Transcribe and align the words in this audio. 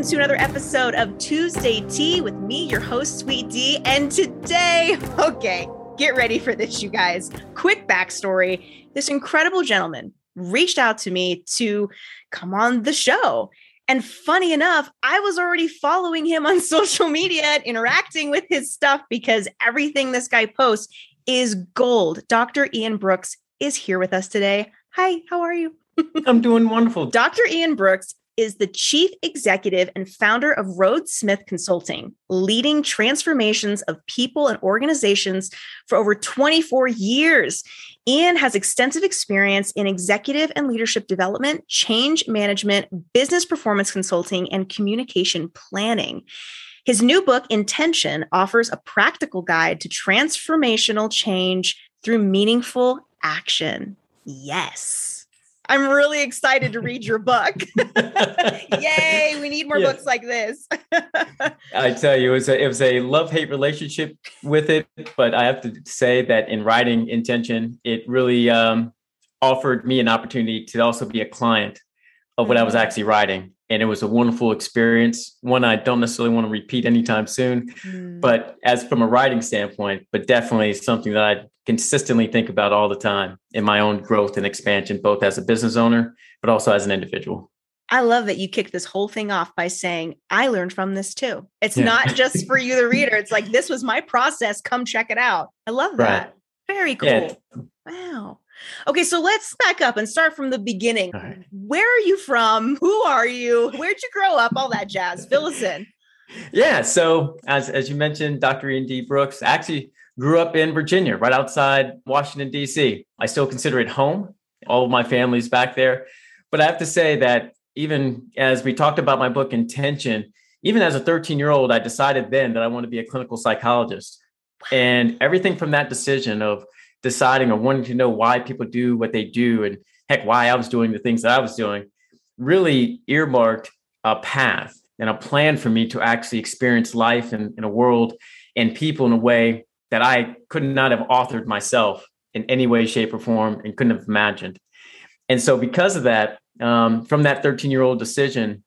welcome 0.00 0.10
to 0.10 0.16
another 0.16 0.40
episode 0.40 0.94
of 0.94 1.18
Tuesday 1.18 1.82
Tea 1.82 2.22
with 2.22 2.34
me, 2.36 2.64
your 2.64 2.80
host, 2.80 3.18
Sweet 3.18 3.50
D. 3.50 3.82
And 3.84 4.10
today, 4.10 4.96
okay, 5.18 5.68
get 5.98 6.16
ready 6.16 6.38
for 6.38 6.54
this, 6.54 6.82
you 6.82 6.88
guys. 6.88 7.30
Quick 7.54 7.86
backstory 7.86 8.86
this 8.94 9.10
incredible 9.10 9.62
gentleman 9.62 10.14
reached 10.36 10.78
out 10.78 10.96
to 10.96 11.10
me 11.10 11.44
to 11.56 11.90
come 12.30 12.54
on 12.54 12.84
the 12.84 12.94
show. 12.94 13.50
And 13.88 14.02
funny 14.02 14.54
enough, 14.54 14.90
I 15.02 15.20
was 15.20 15.38
already 15.38 15.68
following 15.68 16.24
him 16.24 16.46
on 16.46 16.60
social 16.62 17.08
media 17.08 17.42
and 17.44 17.62
interacting 17.64 18.30
with 18.30 18.44
his 18.48 18.72
stuff 18.72 19.02
because 19.10 19.48
everything 19.60 20.12
this 20.12 20.28
guy 20.28 20.46
posts 20.46 20.90
is 21.26 21.56
gold. 21.74 22.26
Dr. 22.26 22.70
Ian 22.72 22.96
Brooks 22.96 23.36
is 23.58 23.76
here 23.76 23.98
with 23.98 24.14
us 24.14 24.28
today. 24.28 24.72
Hi, 24.94 25.20
how 25.28 25.42
are 25.42 25.52
you? 25.52 25.76
I'm 26.24 26.40
doing 26.40 26.70
wonderful. 26.70 27.04
Dr. 27.04 27.42
Ian 27.50 27.74
Brooks 27.74 28.14
is 28.40 28.54
the 28.54 28.66
chief 28.66 29.10
executive 29.22 29.90
and 29.94 30.08
founder 30.08 30.50
of 30.50 30.78
Rhodesmith 30.78 31.44
Consulting, 31.46 32.14
leading 32.30 32.82
transformations 32.82 33.82
of 33.82 34.04
people 34.06 34.48
and 34.48 34.58
organizations 34.62 35.50
for 35.86 35.98
over 35.98 36.14
24 36.14 36.88
years. 36.88 37.62
Ian 38.08 38.36
has 38.36 38.54
extensive 38.54 39.02
experience 39.02 39.72
in 39.72 39.86
executive 39.86 40.50
and 40.56 40.68
leadership 40.68 41.06
development, 41.06 41.68
change 41.68 42.26
management, 42.26 42.86
business 43.12 43.44
performance 43.44 43.92
consulting, 43.92 44.50
and 44.50 44.70
communication 44.70 45.50
planning. 45.50 46.22
His 46.86 47.02
new 47.02 47.20
book, 47.20 47.44
Intention, 47.50 48.24
offers 48.32 48.70
a 48.72 48.78
practical 48.78 49.42
guide 49.42 49.82
to 49.82 49.88
transformational 49.90 51.12
change 51.12 51.78
through 52.02 52.20
meaningful 52.20 53.00
action. 53.22 53.96
Yes. 54.24 55.19
I'm 55.70 55.88
really 55.88 56.20
excited 56.20 56.72
to 56.72 56.80
read 56.80 57.04
your 57.04 57.20
book. 57.20 57.54
Yay, 58.80 59.38
we 59.40 59.48
need 59.48 59.68
more 59.68 59.78
yes. 59.78 59.92
books 59.92 60.04
like 60.04 60.22
this. 60.22 60.66
I 61.72 61.92
tell 61.92 62.16
you, 62.16 62.30
it 62.30 62.34
was 62.34 62.48
a, 62.48 62.60
it 62.60 62.66
was 62.66 62.82
a 62.82 62.98
love 62.98 63.30
hate 63.30 63.50
relationship 63.50 64.16
with 64.42 64.68
it, 64.68 64.88
but 65.16 65.32
I 65.32 65.44
have 65.44 65.60
to 65.60 65.72
say 65.86 66.24
that 66.26 66.48
in 66.48 66.64
writing 66.64 67.08
intention, 67.08 67.78
it 67.84 68.02
really 68.08 68.50
um, 68.50 68.92
offered 69.40 69.86
me 69.86 70.00
an 70.00 70.08
opportunity 70.08 70.64
to 70.64 70.80
also 70.80 71.06
be 71.06 71.20
a 71.20 71.28
client 71.28 71.78
of 72.42 72.48
what 72.48 72.56
I 72.56 72.62
was 72.62 72.74
mm. 72.74 72.80
actually 72.80 73.04
writing. 73.04 73.52
And 73.68 73.82
it 73.82 73.86
was 73.86 74.02
a 74.02 74.06
wonderful 74.06 74.50
experience. 74.50 75.36
One 75.42 75.64
I 75.64 75.76
don't 75.76 76.00
necessarily 76.00 76.34
want 76.34 76.46
to 76.46 76.50
repeat 76.50 76.84
anytime 76.84 77.26
soon, 77.26 77.70
mm. 77.84 78.20
but 78.20 78.56
as 78.64 78.84
from 78.84 79.00
a 79.00 79.06
writing 79.06 79.42
standpoint, 79.42 80.06
but 80.10 80.26
definitely 80.26 80.74
something 80.74 81.12
that 81.12 81.22
I 81.22 81.44
consistently 81.66 82.26
think 82.26 82.48
about 82.48 82.72
all 82.72 82.88
the 82.88 82.96
time 82.96 83.38
in 83.52 83.64
my 83.64 83.78
own 83.78 84.02
growth 84.02 84.36
and 84.36 84.44
expansion, 84.44 85.00
both 85.00 85.22
as 85.22 85.38
a 85.38 85.42
business 85.42 85.76
owner, 85.76 86.16
but 86.40 86.50
also 86.50 86.72
as 86.72 86.84
an 86.84 86.90
individual. 86.90 87.50
I 87.90 88.00
love 88.00 88.26
that 88.26 88.38
you 88.38 88.48
kicked 88.48 88.72
this 88.72 88.84
whole 88.84 89.08
thing 89.08 89.30
off 89.30 89.54
by 89.56 89.68
saying, 89.68 90.14
I 90.30 90.48
learned 90.48 90.72
from 90.72 90.94
this 90.94 91.12
too. 91.12 91.48
It's 91.60 91.76
yeah. 91.76 91.84
not 91.84 92.14
just 92.14 92.46
for 92.46 92.56
you, 92.56 92.76
the 92.76 92.88
reader. 92.88 93.16
It's 93.16 93.32
like, 93.32 93.46
this 93.52 93.68
was 93.68 93.82
my 93.82 94.00
process. 94.00 94.60
Come 94.60 94.84
check 94.84 95.10
it 95.10 95.18
out. 95.18 95.50
I 95.66 95.72
love 95.72 95.96
that. 95.96 96.34
Right. 96.68 96.76
Very 96.76 96.94
cool. 96.94 97.08
Yeah. 97.08 97.34
Wow. 97.86 98.38
Okay, 98.86 99.04
so 99.04 99.20
let's 99.20 99.54
back 99.56 99.80
up 99.80 99.96
and 99.96 100.08
start 100.08 100.34
from 100.34 100.50
the 100.50 100.58
beginning. 100.58 101.10
Right. 101.12 101.44
Where 101.50 101.86
are 101.86 102.00
you 102.00 102.16
from? 102.16 102.76
Who 102.80 103.02
are 103.02 103.26
you? 103.26 103.70
Where'd 103.76 104.02
you 104.02 104.08
grow 104.12 104.36
up? 104.36 104.52
All 104.56 104.68
that 104.70 104.88
jazz. 104.88 105.26
Fill 105.26 105.46
us 105.46 105.62
in. 105.62 105.86
Yeah, 106.52 106.82
so 106.82 107.38
as 107.46 107.68
as 107.68 107.88
you 107.88 107.96
mentioned, 107.96 108.40
Dr. 108.40 108.70
Ian 108.70 108.86
D. 108.86 109.00
Brooks 109.00 109.42
actually 109.42 109.90
grew 110.18 110.38
up 110.38 110.54
in 110.54 110.72
Virginia, 110.72 111.16
right 111.16 111.32
outside 111.32 111.94
Washington 112.06 112.50
D.C. 112.50 113.06
I 113.18 113.26
still 113.26 113.46
consider 113.46 113.80
it 113.80 113.88
home. 113.88 114.34
All 114.66 114.84
of 114.84 114.90
my 114.90 115.02
family's 115.02 115.48
back 115.48 115.74
there, 115.74 116.06
but 116.50 116.60
I 116.60 116.64
have 116.64 116.78
to 116.78 116.86
say 116.86 117.16
that 117.16 117.54
even 117.74 118.30
as 118.36 118.62
we 118.62 118.74
talked 118.74 118.98
about 118.98 119.18
my 119.18 119.28
book 119.28 119.52
Intention, 119.52 120.32
even 120.62 120.82
as 120.82 120.94
a 120.94 121.00
13 121.00 121.38
year 121.38 121.50
old, 121.50 121.72
I 121.72 121.78
decided 121.78 122.30
then 122.30 122.52
that 122.54 122.62
I 122.62 122.66
want 122.66 122.84
to 122.84 122.90
be 122.90 122.98
a 122.98 123.06
clinical 123.06 123.36
psychologist, 123.36 124.20
and 124.70 125.16
everything 125.20 125.56
from 125.56 125.70
that 125.70 125.88
decision 125.88 126.42
of 126.42 126.64
deciding 127.02 127.50
or 127.50 127.56
wanting 127.56 127.84
to 127.84 127.94
know 127.94 128.10
why 128.10 128.38
people 128.38 128.66
do 128.66 128.96
what 128.96 129.12
they 129.12 129.24
do 129.24 129.64
and 129.64 129.78
heck 130.08 130.24
why 130.26 130.48
I 130.48 130.54
was 130.54 130.68
doing 130.68 130.92
the 130.92 130.98
things 130.98 131.22
that 131.22 131.38
I 131.38 131.40
was 131.40 131.54
doing 131.54 131.90
really 132.38 133.02
earmarked 133.06 133.70
a 134.04 134.16
path 134.16 134.74
and 134.98 135.08
a 135.08 135.14
plan 135.14 135.56
for 135.56 135.70
me 135.70 135.86
to 135.88 136.00
actually 136.00 136.38
experience 136.38 136.94
life 136.94 137.32
in 137.32 137.54
a 137.62 137.68
world 137.68 138.14
and 138.56 138.74
people 138.74 139.06
in 139.06 139.12
a 139.12 139.16
way 139.16 139.64
that 139.90 140.02
I 140.02 140.36
could 140.48 140.62
not 140.62 140.90
have 140.90 141.00
authored 141.08 141.46
myself 141.46 142.04
in 142.34 142.44
any 142.44 142.66
way, 142.66 142.86
shape, 142.86 143.12
or 143.12 143.18
form 143.18 143.60
and 143.64 143.76
couldn't 143.76 143.96
have 143.96 144.06
imagined. 144.08 144.58
And 145.28 145.40
so, 145.40 145.56
because 145.56 145.96
of 145.96 146.04
that, 146.04 146.38
um, 146.60 147.04
from 147.06 147.22
that 147.22 147.42
13 147.42 147.70
year 147.70 147.82
old 147.82 147.98
decision, 147.98 148.64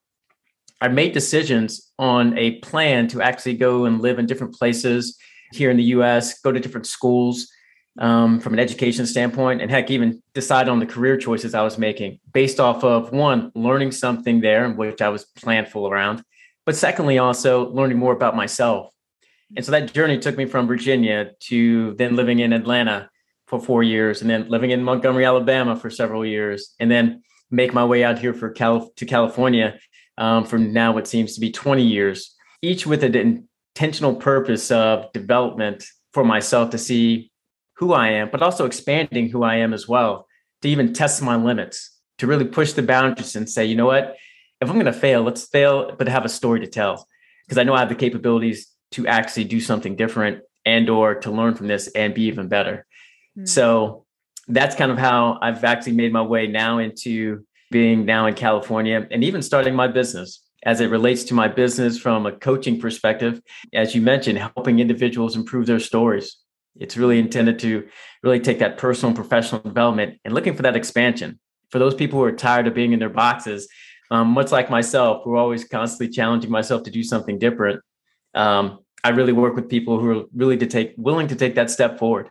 I 0.82 0.88
made 0.90 1.14
decisions 1.14 1.92
on 1.98 2.38
a 2.38 2.60
plan 2.60 3.08
to 3.10 3.22
actually 3.22 3.56
go 3.56 3.86
and 3.86 4.02
live 4.02 4.20
in 4.20 4.26
different 4.26 4.54
places 4.54 5.18
here 5.54 5.70
in 5.72 5.78
the 5.78 5.84
US, 5.96 6.40
go 6.42 6.52
to 6.52 6.60
different 6.60 6.88
schools, 6.88 7.48
um, 8.00 8.40
from 8.40 8.54
an 8.54 8.60
education 8.60 9.06
standpoint, 9.06 9.62
and 9.62 9.70
heck, 9.70 9.92
even 9.92 10.22
decide 10.34 10.68
on 10.68 10.80
the 10.80 10.86
career 10.86 11.18
choices 11.18 11.54
I 11.54 11.62
was 11.62 11.78
making 11.78 12.20
based 12.34 12.60
off 12.60 12.84
of 12.84 13.12
one, 13.12 13.52
learning 13.56 13.92
something 13.92 14.42
there, 14.42 14.70
which 14.72 15.02
I 15.02 15.10
was 15.10 15.26
planful 15.38 15.90
around, 15.90 16.24
but 16.66 16.76
secondly, 16.76 17.18
also 17.18 17.70
learning 17.70 17.98
more 17.98 18.14
about 18.14 18.36
myself. 18.36 18.92
And 19.56 19.64
so 19.64 19.72
that 19.72 19.94
journey 19.94 20.18
took 20.18 20.38
me 20.38 20.46
from 20.46 20.68
Virginia 20.68 21.32
to 21.42 21.94
then 21.96 22.16
living 22.16 22.40
in 22.40 22.54
Atlanta 22.54 23.10
for 23.46 23.60
four 23.60 23.84
years, 23.84 24.22
and 24.22 24.30
then 24.30 24.50
living 24.50 24.72
in 24.72 24.84
Montgomery, 24.84 25.26
Alabama 25.26 25.76
for 25.76 25.90
several 25.90 26.26
years, 26.26 26.74
and 26.80 26.90
then 26.90 27.22
make 27.52 27.74
my 27.74 27.86
way 27.86 28.04
out 28.04 28.18
here 28.18 28.34
for 28.34 28.50
Cal- 28.50 28.92
to 28.96 29.06
California 29.06 29.78
um, 30.18 30.46
for 30.46 30.58
now 30.58 30.92
what 30.94 31.08
seems 31.08 31.36
to 31.36 31.42
be 31.42 31.52
20 31.52 31.84
years, 31.84 32.36
each 32.64 32.88
with 32.88 33.04
an 33.04 33.48
intentional 33.76 34.16
purpose 34.16 34.72
of 34.72 35.12
development 35.14 35.86
for 36.14 36.24
myself 36.24 36.72
to 36.72 36.78
see 36.78 37.32
who 37.78 37.94
I 37.94 38.10
am, 38.10 38.30
but 38.32 38.42
also 38.42 38.66
expanding 38.66 39.30
who 39.30 39.44
I 39.44 39.56
am 39.58 39.74
as 39.74 39.88
well 39.88 40.28
to 40.62 40.70
even 40.70 40.94
test 40.94 41.22
my 41.22 41.36
limits, 41.36 42.00
to 42.20 42.28
really 42.28 42.46
push 42.46 42.74
the 42.74 42.84
boundaries 42.84 43.36
and 43.36 43.50
say, 43.50 43.66
you 43.66 43.76
know 43.76 43.86
what, 43.86 44.16
if 44.62 44.70
I'm 44.70 44.76
going 44.76 44.86
to 44.86 44.94
fail, 44.94 45.24
let's 45.24 45.46
fail, 45.46 45.96
but 45.98 46.08
have 46.08 46.26
a 46.26 46.30
story 46.30 46.62
to 46.62 46.68
tell. 46.68 47.08
Because 47.46 47.58
I 47.58 47.64
know 47.64 47.74
I 47.74 47.80
have 47.80 47.90
the 47.90 47.96
capabilities 47.96 48.70
to 48.92 49.08
actually 49.08 49.44
do 49.44 49.60
something 49.60 49.96
different 49.96 50.42
and 50.66 50.90
or 50.90 51.16
to 51.16 51.32
learn 51.32 51.56
from 51.56 51.68
this 51.68 51.88
and 51.90 52.14
be 52.14 52.24
even 52.24 52.48
better. 52.48 52.86
Mm-hmm. 53.38 53.46
So 53.46 54.06
that's 54.48 54.76
kind 54.76 54.92
of 54.92 54.98
how 54.98 55.40
I've 55.42 55.64
actually 55.64 55.94
made 55.94 56.14
my 56.14 56.22
way 56.22 56.48
now 56.48 56.78
into 56.78 57.46
being 57.72 58.06
now 58.06 58.28
in 58.28 58.36
California 58.36 59.08
and 59.10 59.24
even 59.24 59.42
starting 59.42 59.76
my 59.76 59.88
business 59.88 60.42
as 60.66 60.80
it 60.80 60.90
relates 60.90 61.24
to 61.26 61.34
my 61.34 61.48
business 61.48 61.98
from 61.98 62.26
a 62.26 62.32
coaching 62.32 62.80
perspective. 62.80 63.42
As 63.74 63.96
you 63.96 64.02
mentioned, 64.02 64.38
helping 64.38 64.80
individuals 64.80 65.36
improve 65.36 65.66
their 65.66 65.80
stories, 65.80 66.38
it's 66.80 66.98
really 66.98 67.20
intended 67.20 67.60
to 67.60 67.88
really 68.24 68.40
take 68.40 68.60
that 68.60 68.78
personal 68.78 69.10
and 69.10 69.16
professional 69.16 69.62
development 69.62 70.20
and 70.26 70.34
looking 70.34 70.56
for 70.56 70.64
that 70.64 70.76
expansion. 70.76 71.40
For 71.70 71.80
those 71.80 71.96
people 71.96 72.20
who 72.20 72.26
are 72.26 72.32
tired 72.32 72.68
of 72.68 72.74
being 72.74 72.94
in 72.94 73.00
their 73.00 73.10
boxes, 73.10 73.68
um, 74.12 74.30
much 74.30 74.52
like 74.52 74.70
myself, 74.70 75.24
who 75.24 75.34
are 75.34 75.38
always 75.38 75.64
constantly 75.64 76.14
challenging 76.14 76.52
myself 76.52 76.84
to 76.84 76.92
do 76.92 77.04
something 77.04 77.40
different, 77.40 77.82
um, 78.36 78.80
I 79.04 79.10
really 79.10 79.34
work 79.34 79.56
with 79.56 79.70
people 79.70 80.00
who 80.00 80.20
are 80.20 80.24
really 80.36 80.58
to 80.58 80.68
take 80.68 80.94
willing 80.98 81.28
to 81.28 81.36
take 81.36 81.56
that 81.56 81.70
step 81.70 82.00
forward. 82.00 82.30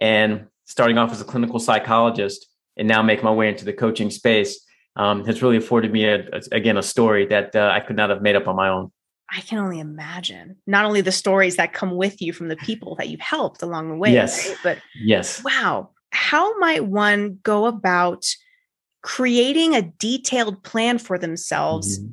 And 0.00 0.46
starting 0.64 0.98
off 0.98 1.12
as 1.12 1.20
a 1.20 1.24
clinical 1.24 1.58
psychologist 1.58 2.46
and 2.76 2.88
now 2.88 3.02
make 3.02 3.22
my 3.22 3.30
way 3.30 3.48
into 3.48 3.64
the 3.64 3.72
coaching 3.72 4.10
space 4.10 4.64
um, 4.96 5.24
has 5.24 5.42
really 5.42 5.56
afforded 5.56 5.92
me 5.92 6.04
a, 6.04 6.28
a, 6.32 6.40
again 6.52 6.76
a 6.76 6.82
story 6.82 7.26
that 7.26 7.54
uh, 7.56 7.70
I 7.74 7.80
could 7.80 7.96
not 7.96 8.10
have 8.10 8.22
made 8.22 8.36
up 8.36 8.46
on 8.46 8.56
my 8.56 8.68
own. 8.68 8.92
I 9.34 9.40
can 9.40 9.58
only 9.58 9.80
imagine 9.80 10.56
not 10.66 10.84
only 10.84 11.00
the 11.00 11.10
stories 11.10 11.56
that 11.56 11.72
come 11.72 11.96
with 11.96 12.20
you 12.20 12.34
from 12.34 12.48
the 12.48 12.56
people 12.56 12.96
that 12.96 13.08
you've 13.08 13.20
helped 13.20 13.62
along 13.62 13.88
the 13.88 13.96
way, 13.96 14.12
yes. 14.12 14.46
Right? 14.46 14.58
but 14.62 14.78
yes, 15.02 15.42
wow, 15.42 15.90
how 16.10 16.58
might 16.58 16.84
one 16.84 17.38
go 17.42 17.66
about 17.66 18.26
creating 19.02 19.74
a 19.74 19.82
detailed 19.82 20.62
plan 20.62 20.98
for 20.98 21.18
themselves 21.18 21.98
mm-hmm. 21.98 22.12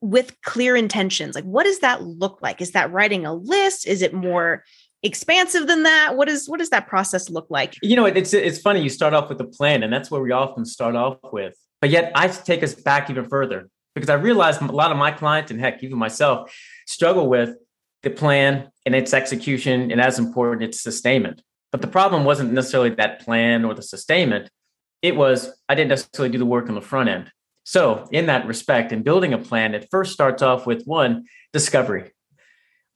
with 0.00 0.40
clear 0.42 0.76
intentions? 0.76 1.34
Like, 1.34 1.44
what 1.44 1.64
does 1.64 1.80
that 1.80 2.04
look 2.04 2.38
like? 2.40 2.60
Is 2.60 2.72
that 2.72 2.92
writing 2.92 3.26
a 3.26 3.34
list? 3.34 3.86
Is 3.86 4.00
it 4.00 4.14
more 4.14 4.62
expansive 5.02 5.66
than 5.66 5.82
that? 5.82 6.16
What 6.16 6.28
is 6.28 6.48
what 6.48 6.60
does 6.60 6.70
that 6.70 6.86
process 6.86 7.28
look 7.28 7.46
like? 7.50 7.76
You 7.82 7.96
know, 7.96 8.04
it's 8.04 8.32
it's 8.32 8.60
funny. 8.60 8.82
You 8.82 8.88
start 8.88 9.14
off 9.14 9.28
with 9.28 9.40
a 9.40 9.46
plan, 9.46 9.82
and 9.82 9.92
that's 9.92 10.12
where 10.12 10.22
we 10.22 10.30
often 10.30 10.64
start 10.64 10.94
off 10.94 11.18
with. 11.32 11.54
But 11.80 11.90
yet, 11.90 12.12
I 12.14 12.28
take 12.28 12.62
us 12.62 12.74
back 12.74 13.10
even 13.10 13.28
further 13.28 13.68
because 13.94 14.10
I 14.10 14.14
realized 14.14 14.62
a 14.62 14.66
lot 14.66 14.92
of 14.92 14.96
my 14.96 15.10
clients 15.10 15.50
and 15.50 15.60
heck, 15.60 15.82
even 15.82 15.98
myself 15.98 16.52
struggle 16.86 17.28
with 17.28 17.56
the 18.02 18.10
plan 18.10 18.70
and 18.86 18.94
its 18.94 19.12
execution, 19.12 19.90
and 19.90 20.00
as 20.00 20.18
important, 20.18 20.62
its 20.62 20.80
sustainment. 20.80 21.42
But 21.70 21.82
the 21.82 21.86
problem 21.86 22.24
wasn't 22.24 22.52
necessarily 22.52 22.90
that 22.90 23.20
plan 23.20 23.64
or 23.64 23.74
the 23.74 23.82
sustainment. 23.82 24.50
It 25.02 25.16
was 25.16 25.52
I 25.68 25.74
didn't 25.74 25.90
necessarily 25.90 26.30
do 26.30 26.38
the 26.38 26.46
work 26.46 26.68
on 26.68 26.74
the 26.74 26.80
front 26.80 27.08
end. 27.08 27.30
So, 27.64 28.08
in 28.10 28.26
that 28.26 28.46
respect, 28.46 28.90
in 28.90 29.02
building 29.02 29.32
a 29.32 29.38
plan, 29.38 29.74
it 29.74 29.88
first 29.90 30.12
starts 30.12 30.42
off 30.42 30.66
with 30.66 30.84
one 30.84 31.26
discovery. 31.52 32.10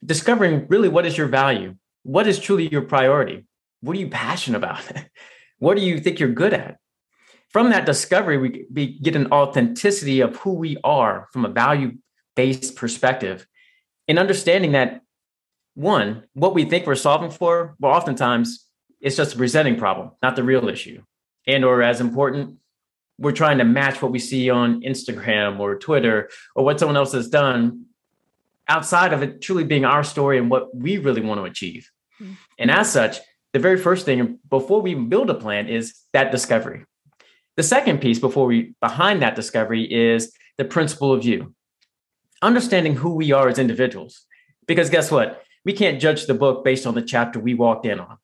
Discovering 0.04 0.66
really 0.68 0.88
what 0.88 1.06
is 1.06 1.16
your 1.16 1.28
value? 1.28 1.76
What 2.02 2.26
is 2.26 2.38
truly 2.38 2.68
your 2.68 2.82
priority? 2.82 3.46
What 3.80 3.96
are 3.96 4.00
you 4.00 4.08
passionate 4.08 4.58
about? 4.58 4.82
what 5.58 5.76
do 5.76 5.82
you 5.82 6.00
think 6.00 6.18
you're 6.18 6.30
good 6.30 6.54
at? 6.54 6.78
From 7.54 7.70
that 7.70 7.86
discovery, 7.86 8.36
we, 8.36 8.66
we 8.74 8.98
get 8.98 9.14
an 9.14 9.30
authenticity 9.30 10.20
of 10.20 10.34
who 10.38 10.54
we 10.54 10.76
are 10.82 11.28
from 11.32 11.44
a 11.44 11.48
value 11.48 11.92
based 12.34 12.74
perspective 12.74 13.46
in 14.08 14.18
understanding 14.18 14.72
that 14.72 15.02
one, 15.74 16.24
what 16.32 16.52
we 16.52 16.64
think 16.64 16.84
we're 16.84 16.96
solving 16.96 17.30
for, 17.30 17.76
well, 17.78 17.92
oftentimes 17.92 18.66
it's 19.00 19.16
just 19.16 19.34
a 19.34 19.38
presenting 19.38 19.76
problem, 19.76 20.10
not 20.20 20.34
the 20.34 20.42
real 20.42 20.68
issue. 20.68 21.00
And 21.46 21.64
or 21.64 21.80
as 21.80 22.00
important, 22.00 22.56
we're 23.20 23.30
trying 23.30 23.58
to 23.58 23.64
match 23.64 24.02
what 24.02 24.10
we 24.10 24.18
see 24.18 24.50
on 24.50 24.82
Instagram 24.82 25.60
or 25.60 25.78
Twitter 25.78 26.30
or 26.56 26.64
what 26.64 26.80
someone 26.80 26.96
else 26.96 27.12
has 27.12 27.28
done 27.28 27.84
outside 28.66 29.12
of 29.12 29.22
it 29.22 29.40
truly 29.40 29.62
being 29.62 29.84
our 29.84 30.02
story 30.02 30.38
and 30.38 30.50
what 30.50 30.74
we 30.74 30.98
really 30.98 31.20
want 31.20 31.38
to 31.38 31.44
achieve. 31.44 31.88
Mm-hmm. 32.20 32.32
And 32.58 32.72
as 32.72 32.90
such, 32.90 33.18
the 33.52 33.60
very 33.60 33.78
first 33.78 34.04
thing 34.04 34.40
before 34.50 34.82
we 34.82 34.94
build 34.94 35.30
a 35.30 35.34
plan 35.34 35.68
is 35.68 35.94
that 36.12 36.32
discovery. 36.32 36.84
The 37.56 37.62
second 37.62 38.00
piece 38.00 38.18
before 38.18 38.46
we 38.46 38.74
behind 38.80 39.22
that 39.22 39.36
discovery 39.36 39.84
is 39.84 40.32
the 40.58 40.64
principle 40.64 41.12
of 41.12 41.24
you. 41.24 41.54
Understanding 42.42 42.96
who 42.96 43.14
we 43.14 43.32
are 43.32 43.48
as 43.48 43.58
individuals. 43.58 44.24
Because 44.66 44.90
guess 44.90 45.10
what? 45.10 45.42
We 45.64 45.72
can't 45.72 46.00
judge 46.00 46.26
the 46.26 46.34
book 46.34 46.64
based 46.64 46.86
on 46.86 46.94
the 46.94 47.02
chapter 47.02 47.38
we 47.38 47.54
walked 47.54 47.86
in 47.86 48.00
on. 48.00 48.18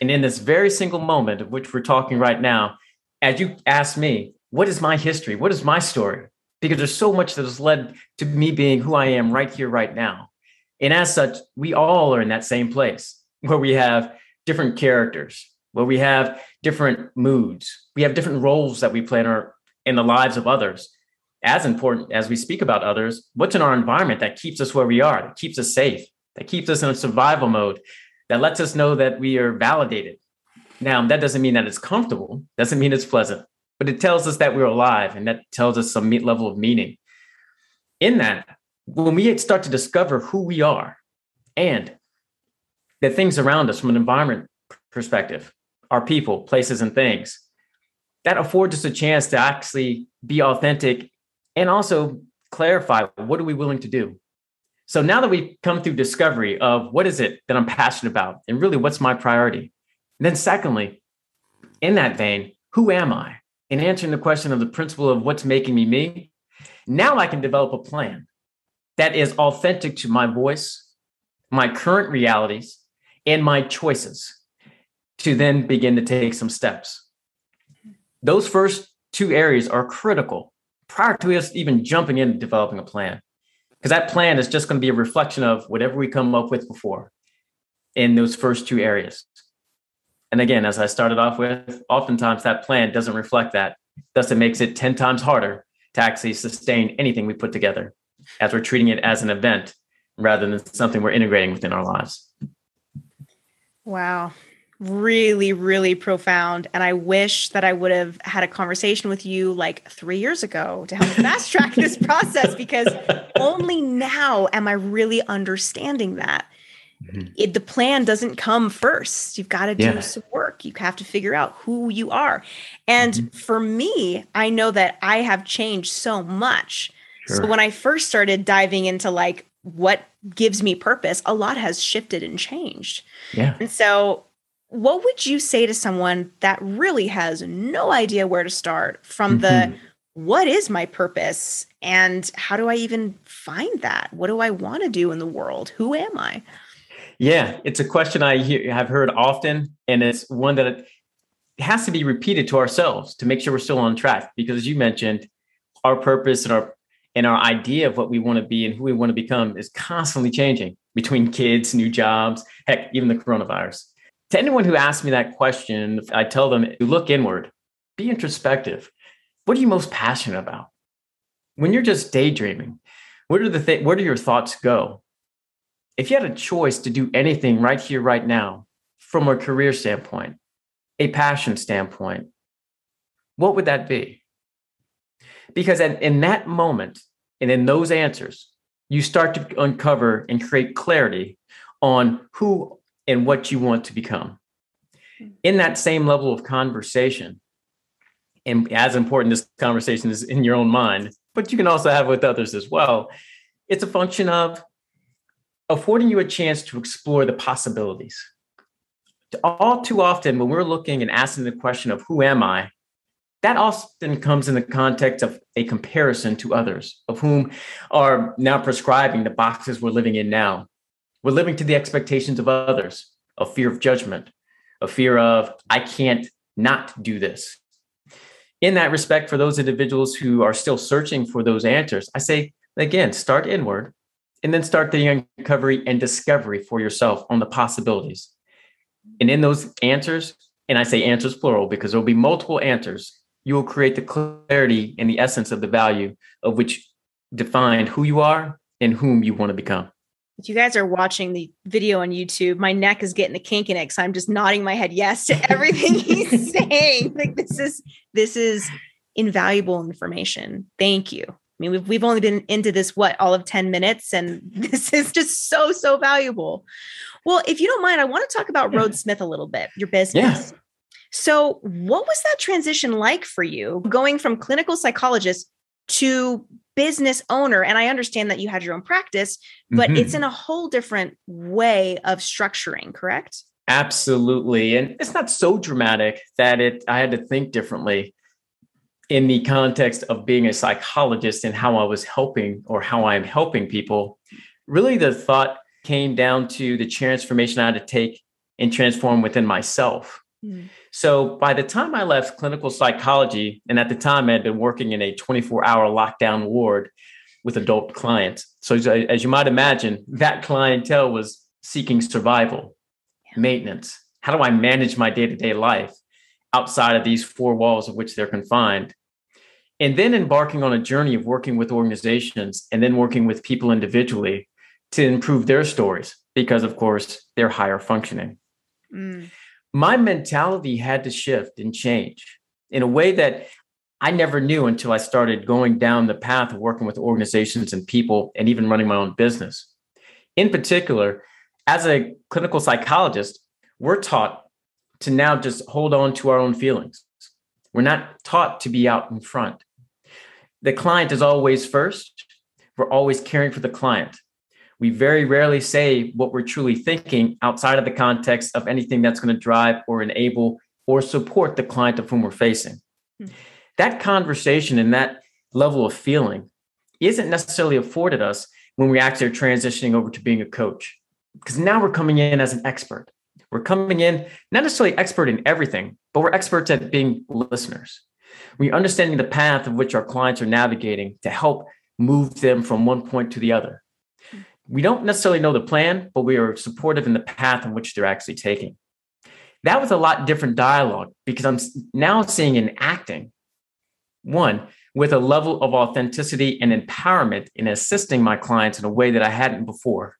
And 0.00 0.10
in 0.10 0.20
this 0.20 0.38
very 0.38 0.70
single 0.70 1.00
moment 1.00 1.40
of 1.40 1.50
which 1.50 1.72
we're 1.72 1.80
talking 1.80 2.18
right 2.18 2.40
now, 2.40 2.78
as 3.20 3.40
you 3.40 3.56
ask 3.66 3.96
me, 3.96 4.34
what 4.50 4.68
is 4.68 4.80
my 4.80 4.96
history? 4.96 5.34
What 5.34 5.52
is 5.52 5.64
my 5.64 5.78
story? 5.78 6.26
Because 6.60 6.78
there's 6.78 6.94
so 6.94 7.12
much 7.12 7.34
that 7.34 7.44
has 7.44 7.58
led 7.58 7.94
to 8.18 8.24
me 8.24 8.52
being 8.52 8.80
who 8.80 8.94
I 8.94 9.06
am 9.06 9.32
right 9.32 9.52
here, 9.52 9.68
right 9.68 9.94
now. 9.94 10.30
And 10.80 10.92
as 10.92 11.14
such, 11.14 11.38
we 11.56 11.74
all 11.74 12.14
are 12.14 12.20
in 12.20 12.28
that 12.28 12.44
same 12.44 12.72
place 12.72 13.20
where 13.40 13.58
we 13.58 13.72
have 13.72 14.14
different 14.46 14.76
characters, 14.76 15.50
where 15.72 15.84
we 15.84 15.98
have 15.98 16.40
different 16.62 17.10
moods, 17.16 17.88
we 17.96 18.02
have 18.02 18.14
different 18.14 18.42
roles 18.42 18.80
that 18.80 18.92
we 18.92 19.02
play 19.02 19.20
in 19.20 19.26
our 19.26 19.54
in 19.84 19.96
the 19.96 20.04
lives 20.04 20.36
of 20.36 20.46
others. 20.46 20.90
As 21.44 21.66
important 21.66 22.12
as 22.12 22.28
we 22.28 22.36
speak 22.36 22.62
about 22.62 22.84
others, 22.84 23.28
what's 23.34 23.56
in 23.56 23.62
our 23.62 23.74
environment 23.74 24.20
that 24.20 24.40
keeps 24.40 24.60
us 24.60 24.74
where 24.74 24.86
we 24.86 25.00
are, 25.00 25.22
that 25.22 25.36
keeps 25.36 25.58
us 25.58 25.74
safe, 25.74 26.06
that 26.36 26.46
keeps 26.46 26.68
us 26.68 26.82
in 26.84 26.88
a 26.88 26.94
survival 26.94 27.48
mode, 27.48 27.80
that 28.28 28.40
lets 28.40 28.60
us 28.60 28.76
know 28.76 28.94
that 28.94 29.18
we 29.18 29.38
are 29.38 29.52
validated. 29.52 30.18
Now, 30.80 31.06
that 31.06 31.20
doesn't 31.20 31.42
mean 31.42 31.54
that 31.54 31.66
it's 31.66 31.78
comfortable, 31.78 32.44
doesn't 32.56 32.78
mean 32.78 32.92
it's 32.92 33.04
pleasant, 33.04 33.44
but 33.78 33.88
it 33.88 34.00
tells 34.00 34.26
us 34.26 34.36
that 34.36 34.54
we're 34.54 34.64
alive 34.64 35.16
and 35.16 35.26
that 35.26 35.40
tells 35.50 35.76
us 35.78 35.92
some 35.92 36.10
level 36.10 36.46
of 36.46 36.56
meaning. 36.56 36.96
In 37.98 38.18
that, 38.18 38.46
when 38.86 39.14
we 39.14 39.36
start 39.38 39.64
to 39.64 39.70
discover 39.70 40.20
who 40.20 40.42
we 40.42 40.60
are 40.60 40.96
and 41.56 41.92
the 43.00 43.10
things 43.10 43.38
around 43.38 43.68
us 43.68 43.80
from 43.80 43.90
an 43.90 43.96
environment 43.96 44.48
perspective, 44.90 45.52
our 45.92 46.04
people, 46.04 46.40
places, 46.40 46.82
and 46.82 46.92
things, 46.92 47.38
that 48.24 48.38
affords 48.38 48.74
us 48.74 48.84
a 48.84 48.90
chance 48.90 49.28
to 49.28 49.38
actually 49.38 50.08
be 50.26 50.42
authentic 50.42 51.08
and 51.54 51.70
also 51.70 52.20
clarify 52.50 53.06
what 53.16 53.40
are 53.40 53.44
we 53.44 53.54
willing 53.54 53.78
to 53.78 53.88
do 53.88 54.18
so 54.92 55.00
now 55.00 55.22
that 55.22 55.30
we've 55.30 55.56
come 55.62 55.82
through 55.82 55.94
discovery 55.94 56.60
of 56.60 56.92
what 56.92 57.06
is 57.06 57.18
it 57.18 57.40
that 57.48 57.56
I'm 57.56 57.64
passionate 57.64 58.10
about 58.10 58.40
and 58.46 58.60
really 58.60 58.76
what's 58.76 59.00
my 59.00 59.14
priority. 59.14 59.72
And 60.18 60.26
then 60.26 60.36
secondly, 60.36 61.02
in 61.80 61.94
that 61.94 62.18
vein, 62.18 62.52
who 62.74 62.90
am 62.90 63.10
I? 63.10 63.36
In 63.70 63.80
answering 63.80 64.12
the 64.12 64.18
question 64.18 64.52
of 64.52 64.60
the 64.60 64.66
principle 64.66 65.08
of 65.08 65.22
what's 65.22 65.46
making 65.46 65.74
me 65.74 65.86
me, 65.86 66.30
now 66.86 67.16
I 67.16 67.26
can 67.26 67.40
develop 67.40 67.72
a 67.72 67.78
plan 67.78 68.26
that 68.98 69.16
is 69.16 69.32
authentic 69.38 69.96
to 69.96 70.08
my 70.08 70.26
voice, 70.26 70.86
my 71.50 71.72
current 71.72 72.10
realities, 72.10 72.78
and 73.24 73.42
my 73.42 73.62
choices 73.62 74.41
to 75.22 75.36
then 75.36 75.66
begin 75.66 75.94
to 75.96 76.02
take 76.02 76.34
some 76.34 76.50
steps. 76.50 77.06
Those 78.22 78.48
first 78.48 78.88
two 79.12 79.32
areas 79.32 79.68
are 79.68 79.86
critical 79.86 80.52
prior 80.88 81.16
to 81.18 81.36
us 81.36 81.54
even 81.54 81.84
jumping 81.84 82.18
into 82.18 82.38
developing 82.38 82.78
a 82.78 82.82
plan 82.82 83.20
because 83.70 83.90
that 83.90 84.10
plan 84.10 84.38
is 84.38 84.48
just 84.48 84.68
going 84.68 84.80
to 84.80 84.84
be 84.84 84.90
a 84.90 84.94
reflection 84.94 85.44
of 85.44 85.64
whatever 85.68 85.96
we 85.96 86.08
come 86.08 86.34
up 86.34 86.50
with 86.50 86.66
before 86.66 87.12
in 87.94 88.14
those 88.16 88.34
first 88.34 88.66
two 88.66 88.80
areas. 88.80 89.24
And 90.32 90.40
again, 90.40 90.64
as 90.64 90.78
I 90.78 90.86
started 90.86 91.18
off 91.18 91.38
with, 91.38 91.82
oftentimes 91.88 92.42
that 92.42 92.64
plan 92.64 92.92
doesn't 92.92 93.14
reflect 93.14 93.52
that. 93.52 93.76
Thus, 94.14 94.30
it 94.30 94.36
makes 94.36 94.60
it 94.60 94.74
10 94.74 94.94
times 94.94 95.22
harder 95.22 95.64
to 95.94 96.00
actually 96.00 96.34
sustain 96.34 96.96
anything 96.98 97.26
we 97.26 97.34
put 97.34 97.52
together 97.52 97.94
as 98.40 98.52
we're 98.52 98.60
treating 98.60 98.88
it 98.88 98.98
as 99.00 99.22
an 99.22 99.30
event 99.30 99.74
rather 100.16 100.48
than 100.48 100.64
something 100.66 101.02
we're 101.02 101.10
integrating 101.10 101.52
within 101.52 101.72
our 101.72 101.84
lives. 101.84 102.28
Wow 103.84 104.32
really, 104.82 105.52
really 105.52 105.94
profound. 105.94 106.66
And 106.72 106.82
I 106.82 106.92
wish 106.92 107.50
that 107.50 107.64
I 107.64 107.72
would 107.72 107.92
have 107.92 108.18
had 108.24 108.42
a 108.42 108.48
conversation 108.48 109.08
with 109.08 109.24
you 109.24 109.52
like 109.52 109.88
three 109.88 110.18
years 110.18 110.42
ago 110.42 110.84
to 110.88 110.96
help 110.96 111.10
fast 111.16 111.52
track 111.52 111.74
this 111.74 111.96
process 111.96 112.54
because 112.54 112.88
only 113.36 113.80
now 113.80 114.48
am 114.52 114.66
I 114.66 114.72
really 114.72 115.22
understanding 115.28 116.16
that. 116.16 116.46
Mm-hmm. 117.04 117.32
It, 117.36 117.54
the 117.54 117.60
plan 117.60 118.04
doesn't 118.04 118.36
come 118.36 118.70
first. 118.70 119.38
You've 119.38 119.48
got 119.48 119.66
to 119.66 119.74
do 119.74 119.84
yeah. 119.84 120.00
some 120.00 120.22
work. 120.32 120.64
You 120.64 120.72
have 120.76 120.96
to 120.96 121.04
figure 121.04 121.34
out 121.34 121.54
who 121.58 121.88
you 121.88 122.10
are. 122.10 122.42
And 122.86 123.14
mm-hmm. 123.14 123.36
for 123.36 123.60
me, 123.60 124.24
I 124.34 124.50
know 124.50 124.70
that 124.70 124.98
I 125.02 125.18
have 125.18 125.44
changed 125.44 125.92
so 125.92 126.22
much. 126.22 126.92
Sure. 127.26 127.36
So 127.36 127.46
when 127.46 127.60
I 127.60 127.70
first 127.70 128.08
started 128.08 128.44
diving 128.44 128.84
into 128.84 129.10
like 129.10 129.46
what 129.62 130.02
gives 130.34 130.62
me 130.62 130.74
purpose, 130.74 131.22
a 131.24 131.34
lot 131.34 131.56
has 131.56 131.82
shifted 131.82 132.22
and 132.22 132.38
changed. 132.38 133.02
Yeah. 133.32 133.56
And 133.60 133.70
so 133.70 134.24
what 134.72 135.04
would 135.04 135.26
you 135.26 135.38
say 135.38 135.66
to 135.66 135.74
someone 135.74 136.32
that 136.40 136.58
really 136.62 137.06
has 137.06 137.42
no 137.42 137.92
idea 137.92 138.26
where 138.26 138.42
to 138.42 138.50
start 138.50 139.04
from 139.04 139.38
mm-hmm. 139.38 139.72
the 139.72 139.78
what 140.14 140.46
is 140.46 140.68
my 140.68 140.86
purpose 140.86 141.66
and 141.80 142.30
how 142.34 142.56
do 142.56 142.68
I 142.68 142.74
even 142.74 143.18
find 143.24 143.80
that? 143.82 144.12
What 144.12 144.26
do 144.26 144.40
I 144.40 144.50
want 144.50 144.82
to 144.82 144.88
do 144.88 145.10
in 145.10 145.18
the 145.18 145.26
world? 145.26 145.70
Who 145.70 145.94
am 145.94 146.18
I? 146.18 146.42
Yeah, 147.18 147.60
it's 147.64 147.80
a 147.80 147.84
question 147.84 148.22
I 148.22 148.38
hear, 148.38 148.72
have 148.72 148.88
heard 148.88 149.10
often, 149.10 149.76
and 149.88 150.02
it's 150.02 150.28
one 150.28 150.56
that 150.56 150.66
it 150.66 150.88
has 151.58 151.84
to 151.86 151.90
be 151.90 152.04
repeated 152.04 152.48
to 152.48 152.58
ourselves 152.58 153.14
to 153.16 153.26
make 153.26 153.40
sure 153.40 153.52
we're 153.52 153.58
still 153.58 153.78
on 153.78 153.94
track. 153.94 154.32
Because 154.36 154.56
as 154.56 154.66
you 154.66 154.74
mentioned, 154.74 155.28
our 155.84 155.96
purpose 155.96 156.44
and 156.44 156.52
our 156.52 156.74
and 157.14 157.26
our 157.26 157.38
idea 157.42 157.86
of 157.86 157.98
what 157.98 158.08
we 158.08 158.18
want 158.18 158.38
to 158.38 158.44
be 158.44 158.64
and 158.64 158.74
who 158.74 158.84
we 158.84 158.92
want 158.92 159.10
to 159.10 159.14
become 159.14 159.58
is 159.58 159.68
constantly 159.68 160.30
changing 160.30 160.76
between 160.94 161.30
kids, 161.30 161.74
new 161.74 161.90
jobs, 161.90 162.42
heck, 162.66 162.88
even 162.94 163.08
the 163.08 163.14
coronavirus. 163.14 163.84
To 164.32 164.38
anyone 164.38 164.64
who 164.64 164.76
asks 164.76 165.04
me 165.04 165.10
that 165.10 165.36
question, 165.36 166.00
I 166.10 166.24
tell 166.24 166.48
them 166.48 166.66
look 166.80 167.10
inward, 167.10 167.52
be 167.98 168.08
introspective. 168.08 168.90
What 169.44 169.58
are 169.58 169.60
you 169.60 169.66
most 169.66 169.90
passionate 169.90 170.38
about? 170.38 170.68
When 171.56 171.74
you're 171.74 171.82
just 171.82 172.14
daydreaming, 172.14 172.80
where 173.28 173.42
do 173.42 173.50
the 173.50 173.62
th- 173.62 173.84
where 173.84 173.94
do 173.94 174.02
your 174.02 174.16
thoughts 174.16 174.56
go? 174.56 175.02
If 175.98 176.10
you 176.10 176.18
had 176.18 176.30
a 176.30 176.34
choice 176.34 176.78
to 176.78 176.88
do 176.88 177.10
anything 177.12 177.60
right 177.60 177.78
here, 177.78 178.00
right 178.00 178.26
now, 178.26 178.66
from 178.96 179.28
a 179.28 179.36
career 179.36 179.74
standpoint, 179.74 180.36
a 180.98 181.08
passion 181.08 181.58
standpoint, 181.58 182.28
what 183.36 183.54
would 183.54 183.66
that 183.66 183.86
be? 183.86 184.22
Because 185.52 185.78
in 185.80 186.22
that 186.22 186.46
moment 186.46 187.00
and 187.42 187.50
in 187.50 187.66
those 187.66 187.90
answers, 187.90 188.48
you 188.88 189.02
start 189.02 189.34
to 189.34 189.60
uncover 189.60 190.24
and 190.30 190.42
create 190.42 190.74
clarity 190.74 191.36
on 191.82 192.26
who 192.32 192.78
and 193.06 193.26
what 193.26 193.50
you 193.50 193.58
want 193.58 193.84
to 193.84 193.94
become. 193.94 194.38
In 195.42 195.56
that 195.58 195.78
same 195.78 196.06
level 196.06 196.32
of 196.32 196.42
conversation, 196.42 197.40
and 198.44 198.72
as 198.72 198.96
important 198.96 199.30
this 199.30 199.48
conversation 199.58 200.10
is 200.10 200.22
in 200.22 200.44
your 200.44 200.56
own 200.56 200.68
mind, 200.68 201.12
but 201.34 201.52
you 201.52 201.58
can 201.58 201.66
also 201.66 201.90
have 201.90 202.06
with 202.06 202.24
others 202.24 202.54
as 202.54 202.68
well, 202.68 203.10
it's 203.68 203.82
a 203.82 203.86
function 203.86 204.28
of 204.28 204.62
affording 205.68 206.08
you 206.08 206.18
a 206.18 206.24
chance 206.24 206.62
to 206.62 206.78
explore 206.78 207.24
the 207.24 207.32
possibilities. 207.32 208.20
All 209.42 209.80
too 209.80 210.02
often, 210.02 210.38
when 210.38 210.48
we're 210.48 210.64
looking 210.64 211.00
and 211.00 211.10
asking 211.10 211.44
the 211.44 211.52
question 211.52 211.90
of 211.90 212.02
who 212.08 212.22
am 212.22 212.42
I, 212.42 212.70
that 213.42 213.56
often 213.56 214.20
comes 214.20 214.48
in 214.48 214.54
the 214.54 214.62
context 214.62 215.22
of 215.24 215.40
a 215.56 215.64
comparison 215.64 216.36
to 216.36 216.54
others, 216.54 217.02
of 217.08 217.20
whom 217.20 217.50
are 217.90 218.34
now 218.38 218.62
prescribing 218.62 219.24
the 219.24 219.30
boxes 219.30 219.80
we're 219.80 219.90
living 219.90 220.14
in 220.14 220.30
now. 220.30 220.66
We're 221.22 221.30
living 221.30 221.54
to 221.56 221.64
the 221.64 221.76
expectations 221.76 222.40
of 222.40 222.48
others, 222.48 223.12
a 223.38 223.46
fear 223.46 223.70
of 223.70 223.78
judgment, 223.78 224.30
a 224.80 224.88
fear 224.88 225.16
of, 225.16 225.54
I 225.70 225.78
can't 225.78 226.26
not 226.56 227.00
do 227.00 227.20
this. 227.20 227.58
In 228.60 228.74
that 228.74 228.90
respect, 228.90 229.30
for 229.30 229.36
those 229.36 229.60
individuals 229.60 230.16
who 230.16 230.42
are 230.42 230.52
still 230.52 230.76
searching 230.76 231.24
for 231.24 231.44
those 231.44 231.64
answers, 231.64 232.10
I 232.12 232.18
say, 232.18 232.52
again, 232.76 233.12
start 233.12 233.46
inward 233.46 233.94
and 234.42 234.52
then 234.52 234.64
start 234.64 234.90
the 234.90 235.26
uncovery 235.38 235.84
and 235.86 236.00
discovery 236.00 236.60
for 236.60 236.80
yourself 236.80 237.24
on 237.30 237.38
the 237.38 237.46
possibilities. 237.46 238.28
And 239.20 239.30
in 239.30 239.42
those 239.42 239.72
answers, 239.80 240.34
and 240.68 240.76
I 240.76 240.82
say 240.82 241.04
answers 241.04 241.36
plural 241.36 241.68
because 241.68 241.92
there'll 241.92 242.04
be 242.04 242.14
multiple 242.14 242.60
answers, 242.60 243.20
you 243.44 243.54
will 243.54 243.62
create 243.62 243.94
the 243.94 244.02
clarity 244.02 244.96
and 244.98 245.08
the 245.08 245.20
essence 245.20 245.52
of 245.52 245.60
the 245.60 245.68
value 245.68 246.16
of 246.42 246.56
which 246.56 246.88
define 247.32 247.86
who 247.86 248.02
you 248.02 248.20
are 248.20 248.58
and 248.80 248.94
whom 248.94 249.22
you 249.22 249.34
want 249.34 249.50
to 249.50 249.54
become 249.54 249.90
if 250.42 250.48
you 250.48 250.56
guys 250.56 250.74
are 250.74 250.84
watching 250.84 251.32
the 251.32 251.52
video 251.66 252.00
on 252.00 252.10
YouTube, 252.10 252.58
my 252.58 252.72
neck 252.72 253.04
is 253.04 253.12
getting 253.12 253.36
a 253.36 253.40
kink 253.40 253.70
in 253.70 253.76
it 253.76 253.84
because 253.84 253.98
I'm 253.98 254.12
just 254.12 254.28
nodding 254.28 254.64
my 254.64 254.74
head 254.74 254.92
yes 254.92 255.26
to 255.26 255.52
everything 255.52 255.94
he's 255.94 256.50
saying. 256.52 257.14
Like 257.14 257.36
this 257.36 257.60
is 257.60 257.80
this 258.12 258.36
is 258.36 258.68
invaluable 259.14 259.84
information. 259.84 260.66
Thank 260.80 261.12
you. 261.12 261.24
I 261.28 261.34
mean, 261.60 261.70
we've, 261.70 261.86
we've 261.86 262.02
only 262.02 262.20
been 262.20 262.40
into 262.48 262.72
this, 262.72 262.96
what, 262.96 263.14
all 263.20 263.34
of 263.34 263.44
10 263.44 263.70
minutes, 263.70 264.12
and 264.12 264.42
this 264.52 264.92
is 264.92 265.12
just 265.12 265.48
so, 265.48 265.70
so 265.70 265.96
valuable. 265.96 266.64
Well, 267.24 267.40
if 267.46 267.60
you 267.60 267.68
don't 267.68 267.82
mind, 267.82 268.00
I 268.00 268.04
want 268.04 268.28
to 268.28 268.36
talk 268.36 268.48
about 268.48 268.72
Rhodesmith 268.72 269.20
a 269.20 269.26
little 269.26 269.46
bit, 269.46 269.70
your 269.76 269.86
business. 269.86 270.50
Yeah. 270.50 270.58
So, 271.12 271.60
what 271.62 272.04
was 272.04 272.20
that 272.24 272.40
transition 272.40 272.92
like 272.92 273.24
for 273.24 273.44
you 273.44 273.84
going 273.88 274.18
from 274.18 274.38
clinical 274.38 274.76
psychologist 274.76 275.48
to 275.88 276.44
business 276.76 277.22
owner? 277.28 277.62
And 277.62 277.78
I 277.78 277.88
understand 277.88 278.30
that 278.30 278.40
you 278.40 278.48
had 278.48 278.62
your 278.62 278.74
own 278.74 278.82
practice, 278.82 279.38
but 279.70 279.88
mm-hmm. 279.88 279.96
it's 279.96 280.14
in 280.14 280.24
a 280.24 280.30
whole 280.30 280.68
different 280.68 281.16
way 281.26 281.98
of 281.98 282.18
structuring, 282.18 282.94
correct? 282.94 283.42
Absolutely. 283.68 284.76
And 284.76 284.96
it's 284.98 285.14
not 285.14 285.30
so 285.30 285.58
dramatic 285.58 286.20
that 286.36 286.60
it 286.60 286.84
I 286.88 286.98
had 286.98 287.12
to 287.12 287.18
think 287.18 287.52
differently 287.52 288.14
in 289.08 289.28
the 289.28 289.40
context 289.42 290.04
of 290.04 290.26
being 290.26 290.46
a 290.46 290.52
psychologist 290.52 291.44
and 291.44 291.54
how 291.54 291.76
I 291.76 291.84
was 291.84 292.04
helping 292.04 292.62
or 292.66 292.80
how 292.80 293.04
I'm 293.04 293.24
helping 293.24 293.66
people. 293.66 294.18
Really 294.66 294.96
the 294.96 295.14
thought 295.14 295.58
came 295.84 296.14
down 296.14 296.48
to 296.48 296.76
the 296.76 296.86
transformation 296.86 297.60
I 297.60 297.66
had 297.66 297.74
to 297.74 297.84
take 297.84 298.20
and 298.58 298.72
transform 298.72 299.22
within 299.22 299.46
myself. 299.46 300.22
Mm. 300.44 300.68
So 300.92 301.36
by 301.36 301.54
the 301.54 301.62
time 301.62 301.94
I 301.94 302.04
left 302.04 302.36
clinical 302.36 302.68
psychology, 302.68 303.62
and 303.68 303.78
at 303.78 303.88
the 303.88 303.94
time 303.94 304.28
I 304.28 304.32
had 304.32 304.42
been 304.42 304.58
working 304.58 304.92
in 304.92 305.00
a 305.00 305.14
24 305.14 305.64
hour 305.64 305.88
lockdown 305.88 306.46
ward 306.46 306.90
with 307.42 307.56
adult 307.56 307.94
clients. 307.94 308.54
So 308.60 308.76
as 308.76 309.22
you 309.22 309.28
might 309.28 309.48
imagine, 309.48 310.04
that 310.08 310.42
clientele 310.42 311.10
was 311.10 311.40
seeking 311.62 312.02
survival, 312.02 312.76
yeah. 313.24 313.40
maintenance. 313.40 313.98
How 314.20 314.36
do 314.36 314.42
I 314.42 314.50
manage 314.50 314.98
my 314.98 315.08
day 315.08 315.26
to 315.26 315.34
day 315.34 315.54
life 315.54 315.94
outside 316.52 316.94
of 316.94 317.04
these 317.04 317.24
four 317.24 317.54
walls 317.54 317.88
of 317.88 317.96
which 317.96 318.14
they're 318.14 318.26
confined? 318.26 318.94
And 319.80 319.96
then 319.96 320.14
embarking 320.14 320.62
on 320.62 320.74
a 320.74 320.78
journey 320.78 321.14
of 321.14 321.24
working 321.24 321.56
with 321.56 321.72
organizations 321.72 322.68
and 322.70 322.82
then 322.82 322.96
working 322.96 323.24
with 323.26 323.42
people 323.42 323.72
individually 323.72 324.48
to 324.92 325.02
improve 325.02 325.46
their 325.46 325.64
stories 325.64 326.16
because, 326.34 326.62
of 326.62 326.76
course, 326.76 327.26
they're 327.34 327.48
higher 327.48 327.78
functioning. 327.78 328.36
Mm. 328.94 329.30
My 329.72 329.96
mentality 329.96 330.76
had 330.76 331.04
to 331.04 331.10
shift 331.10 331.58
and 331.58 331.74
change 331.74 332.38
in 332.70 332.82
a 332.82 332.86
way 332.86 333.12
that 333.12 333.46
I 334.00 334.10
never 334.10 334.40
knew 334.40 334.66
until 334.66 334.92
I 334.92 334.98
started 334.98 335.46
going 335.46 335.78
down 335.78 336.06
the 336.06 336.14
path 336.14 336.52
of 336.52 336.58
working 336.58 336.86
with 336.86 336.98
organizations 336.98 337.72
and 337.72 337.86
people 337.86 338.32
and 338.36 338.48
even 338.48 338.68
running 338.68 338.88
my 338.88 338.96
own 338.96 339.14
business. 339.16 339.72
In 340.36 340.50
particular, 340.50 341.22
as 341.66 341.86
a 341.86 342.14
clinical 342.28 342.60
psychologist, 342.60 343.38
we're 343.78 344.00
taught 344.00 344.44
to 345.00 345.10
now 345.10 345.36
just 345.36 345.66
hold 345.68 345.94
on 345.94 346.14
to 346.14 346.30
our 346.30 346.38
own 346.38 346.54
feelings. 346.54 347.04
We're 347.72 347.82
not 347.82 348.22
taught 348.24 348.60
to 348.62 348.68
be 348.68 348.88
out 348.88 349.10
in 349.10 349.20
front. 349.20 349.62
The 350.60 350.72
client 350.72 351.12
is 351.12 351.22
always 351.22 351.66
first. 351.66 352.24
We're 352.76 352.90
always 352.90 353.20
caring 353.20 353.52
for 353.52 353.60
the 353.60 353.68
client 353.68 354.16
we 354.82 354.90
very 354.90 355.24
rarely 355.24 355.60
say 355.60 356.10
what 356.16 356.32
we're 356.32 356.42
truly 356.42 356.74
thinking 356.74 357.38
outside 357.40 357.78
of 357.78 357.84
the 357.84 357.90
context 357.92 358.56
of 358.56 358.66
anything 358.66 359.00
that's 359.00 359.20
going 359.20 359.32
to 359.32 359.38
drive 359.38 359.76
or 359.86 360.02
enable 360.02 360.58
or 360.88 361.00
support 361.00 361.54
the 361.54 361.62
client 361.62 362.00
of 362.00 362.10
whom 362.10 362.20
we're 362.20 362.32
facing. 362.32 362.80
Mm-hmm. 363.22 363.32
That 363.78 364.00
conversation 364.00 364.80
and 364.80 364.92
that 364.92 365.22
level 365.54 365.86
of 365.86 365.94
feeling 365.94 366.50
isn't 366.98 367.30
necessarily 367.30 367.76
afforded 367.76 368.20
us 368.20 368.48
when 368.74 368.88
we 368.88 368.98
actually 368.98 369.28
are 369.28 369.30
transitioning 369.30 369.94
over 369.94 370.10
to 370.10 370.20
being 370.20 370.42
a 370.42 370.46
coach. 370.46 370.98
Because 371.34 371.60
now 371.60 371.80
we're 371.80 371.92
coming 371.92 372.18
in 372.18 372.40
as 372.40 372.52
an 372.52 372.66
expert. 372.66 373.06
We're 373.52 373.62
coming 373.62 374.00
in 374.00 374.26
not 374.50 374.64
necessarily 374.64 374.98
expert 374.98 375.28
in 375.28 375.42
everything, 375.46 375.96
but 376.12 376.22
we're 376.22 376.32
experts 376.32 376.72
at 376.72 376.90
being 376.90 377.24
listeners. 377.28 378.00
We're 378.58 378.74
understanding 378.74 379.16
the 379.16 379.22
path 379.22 379.68
of 379.68 379.74
which 379.74 379.94
our 379.94 380.04
clients 380.04 380.42
are 380.42 380.46
navigating 380.46 381.20
to 381.22 381.30
help 381.30 381.68
move 382.00 382.40
them 382.40 382.64
from 382.64 382.84
one 382.84 383.08
point 383.08 383.30
to 383.34 383.38
the 383.38 383.52
other 383.52 383.82
we 384.72 384.80
don't 384.80 385.04
necessarily 385.04 385.38
know 385.38 385.52
the 385.52 385.60
plan, 385.60 386.10
but 386.14 386.22
we 386.22 386.38
are 386.38 386.56
supportive 386.56 387.06
in 387.06 387.12
the 387.12 387.20
path 387.20 387.66
in 387.66 387.74
which 387.74 387.94
they're 387.94 388.06
actually 388.06 388.36
taking. 388.36 388.78
That 389.64 389.82
was 389.82 389.90
a 389.90 389.98
lot 389.98 390.26
different 390.26 390.56
dialogue 390.56 391.12
because 391.26 391.44
I'm 391.44 391.58
now 391.92 392.22
seeing 392.22 392.56
in 392.56 392.74
acting, 392.78 393.32
one, 394.22 394.66
with 394.94 395.12
a 395.12 395.18
level 395.18 395.62
of 395.62 395.74
authenticity 395.74 396.58
and 396.62 396.72
empowerment 396.72 397.48
in 397.54 397.68
assisting 397.68 398.22
my 398.22 398.36
clients 398.36 398.78
in 398.78 398.86
a 398.86 398.90
way 398.90 399.10
that 399.10 399.22
I 399.22 399.28
hadn't 399.28 399.66
before. 399.66 400.16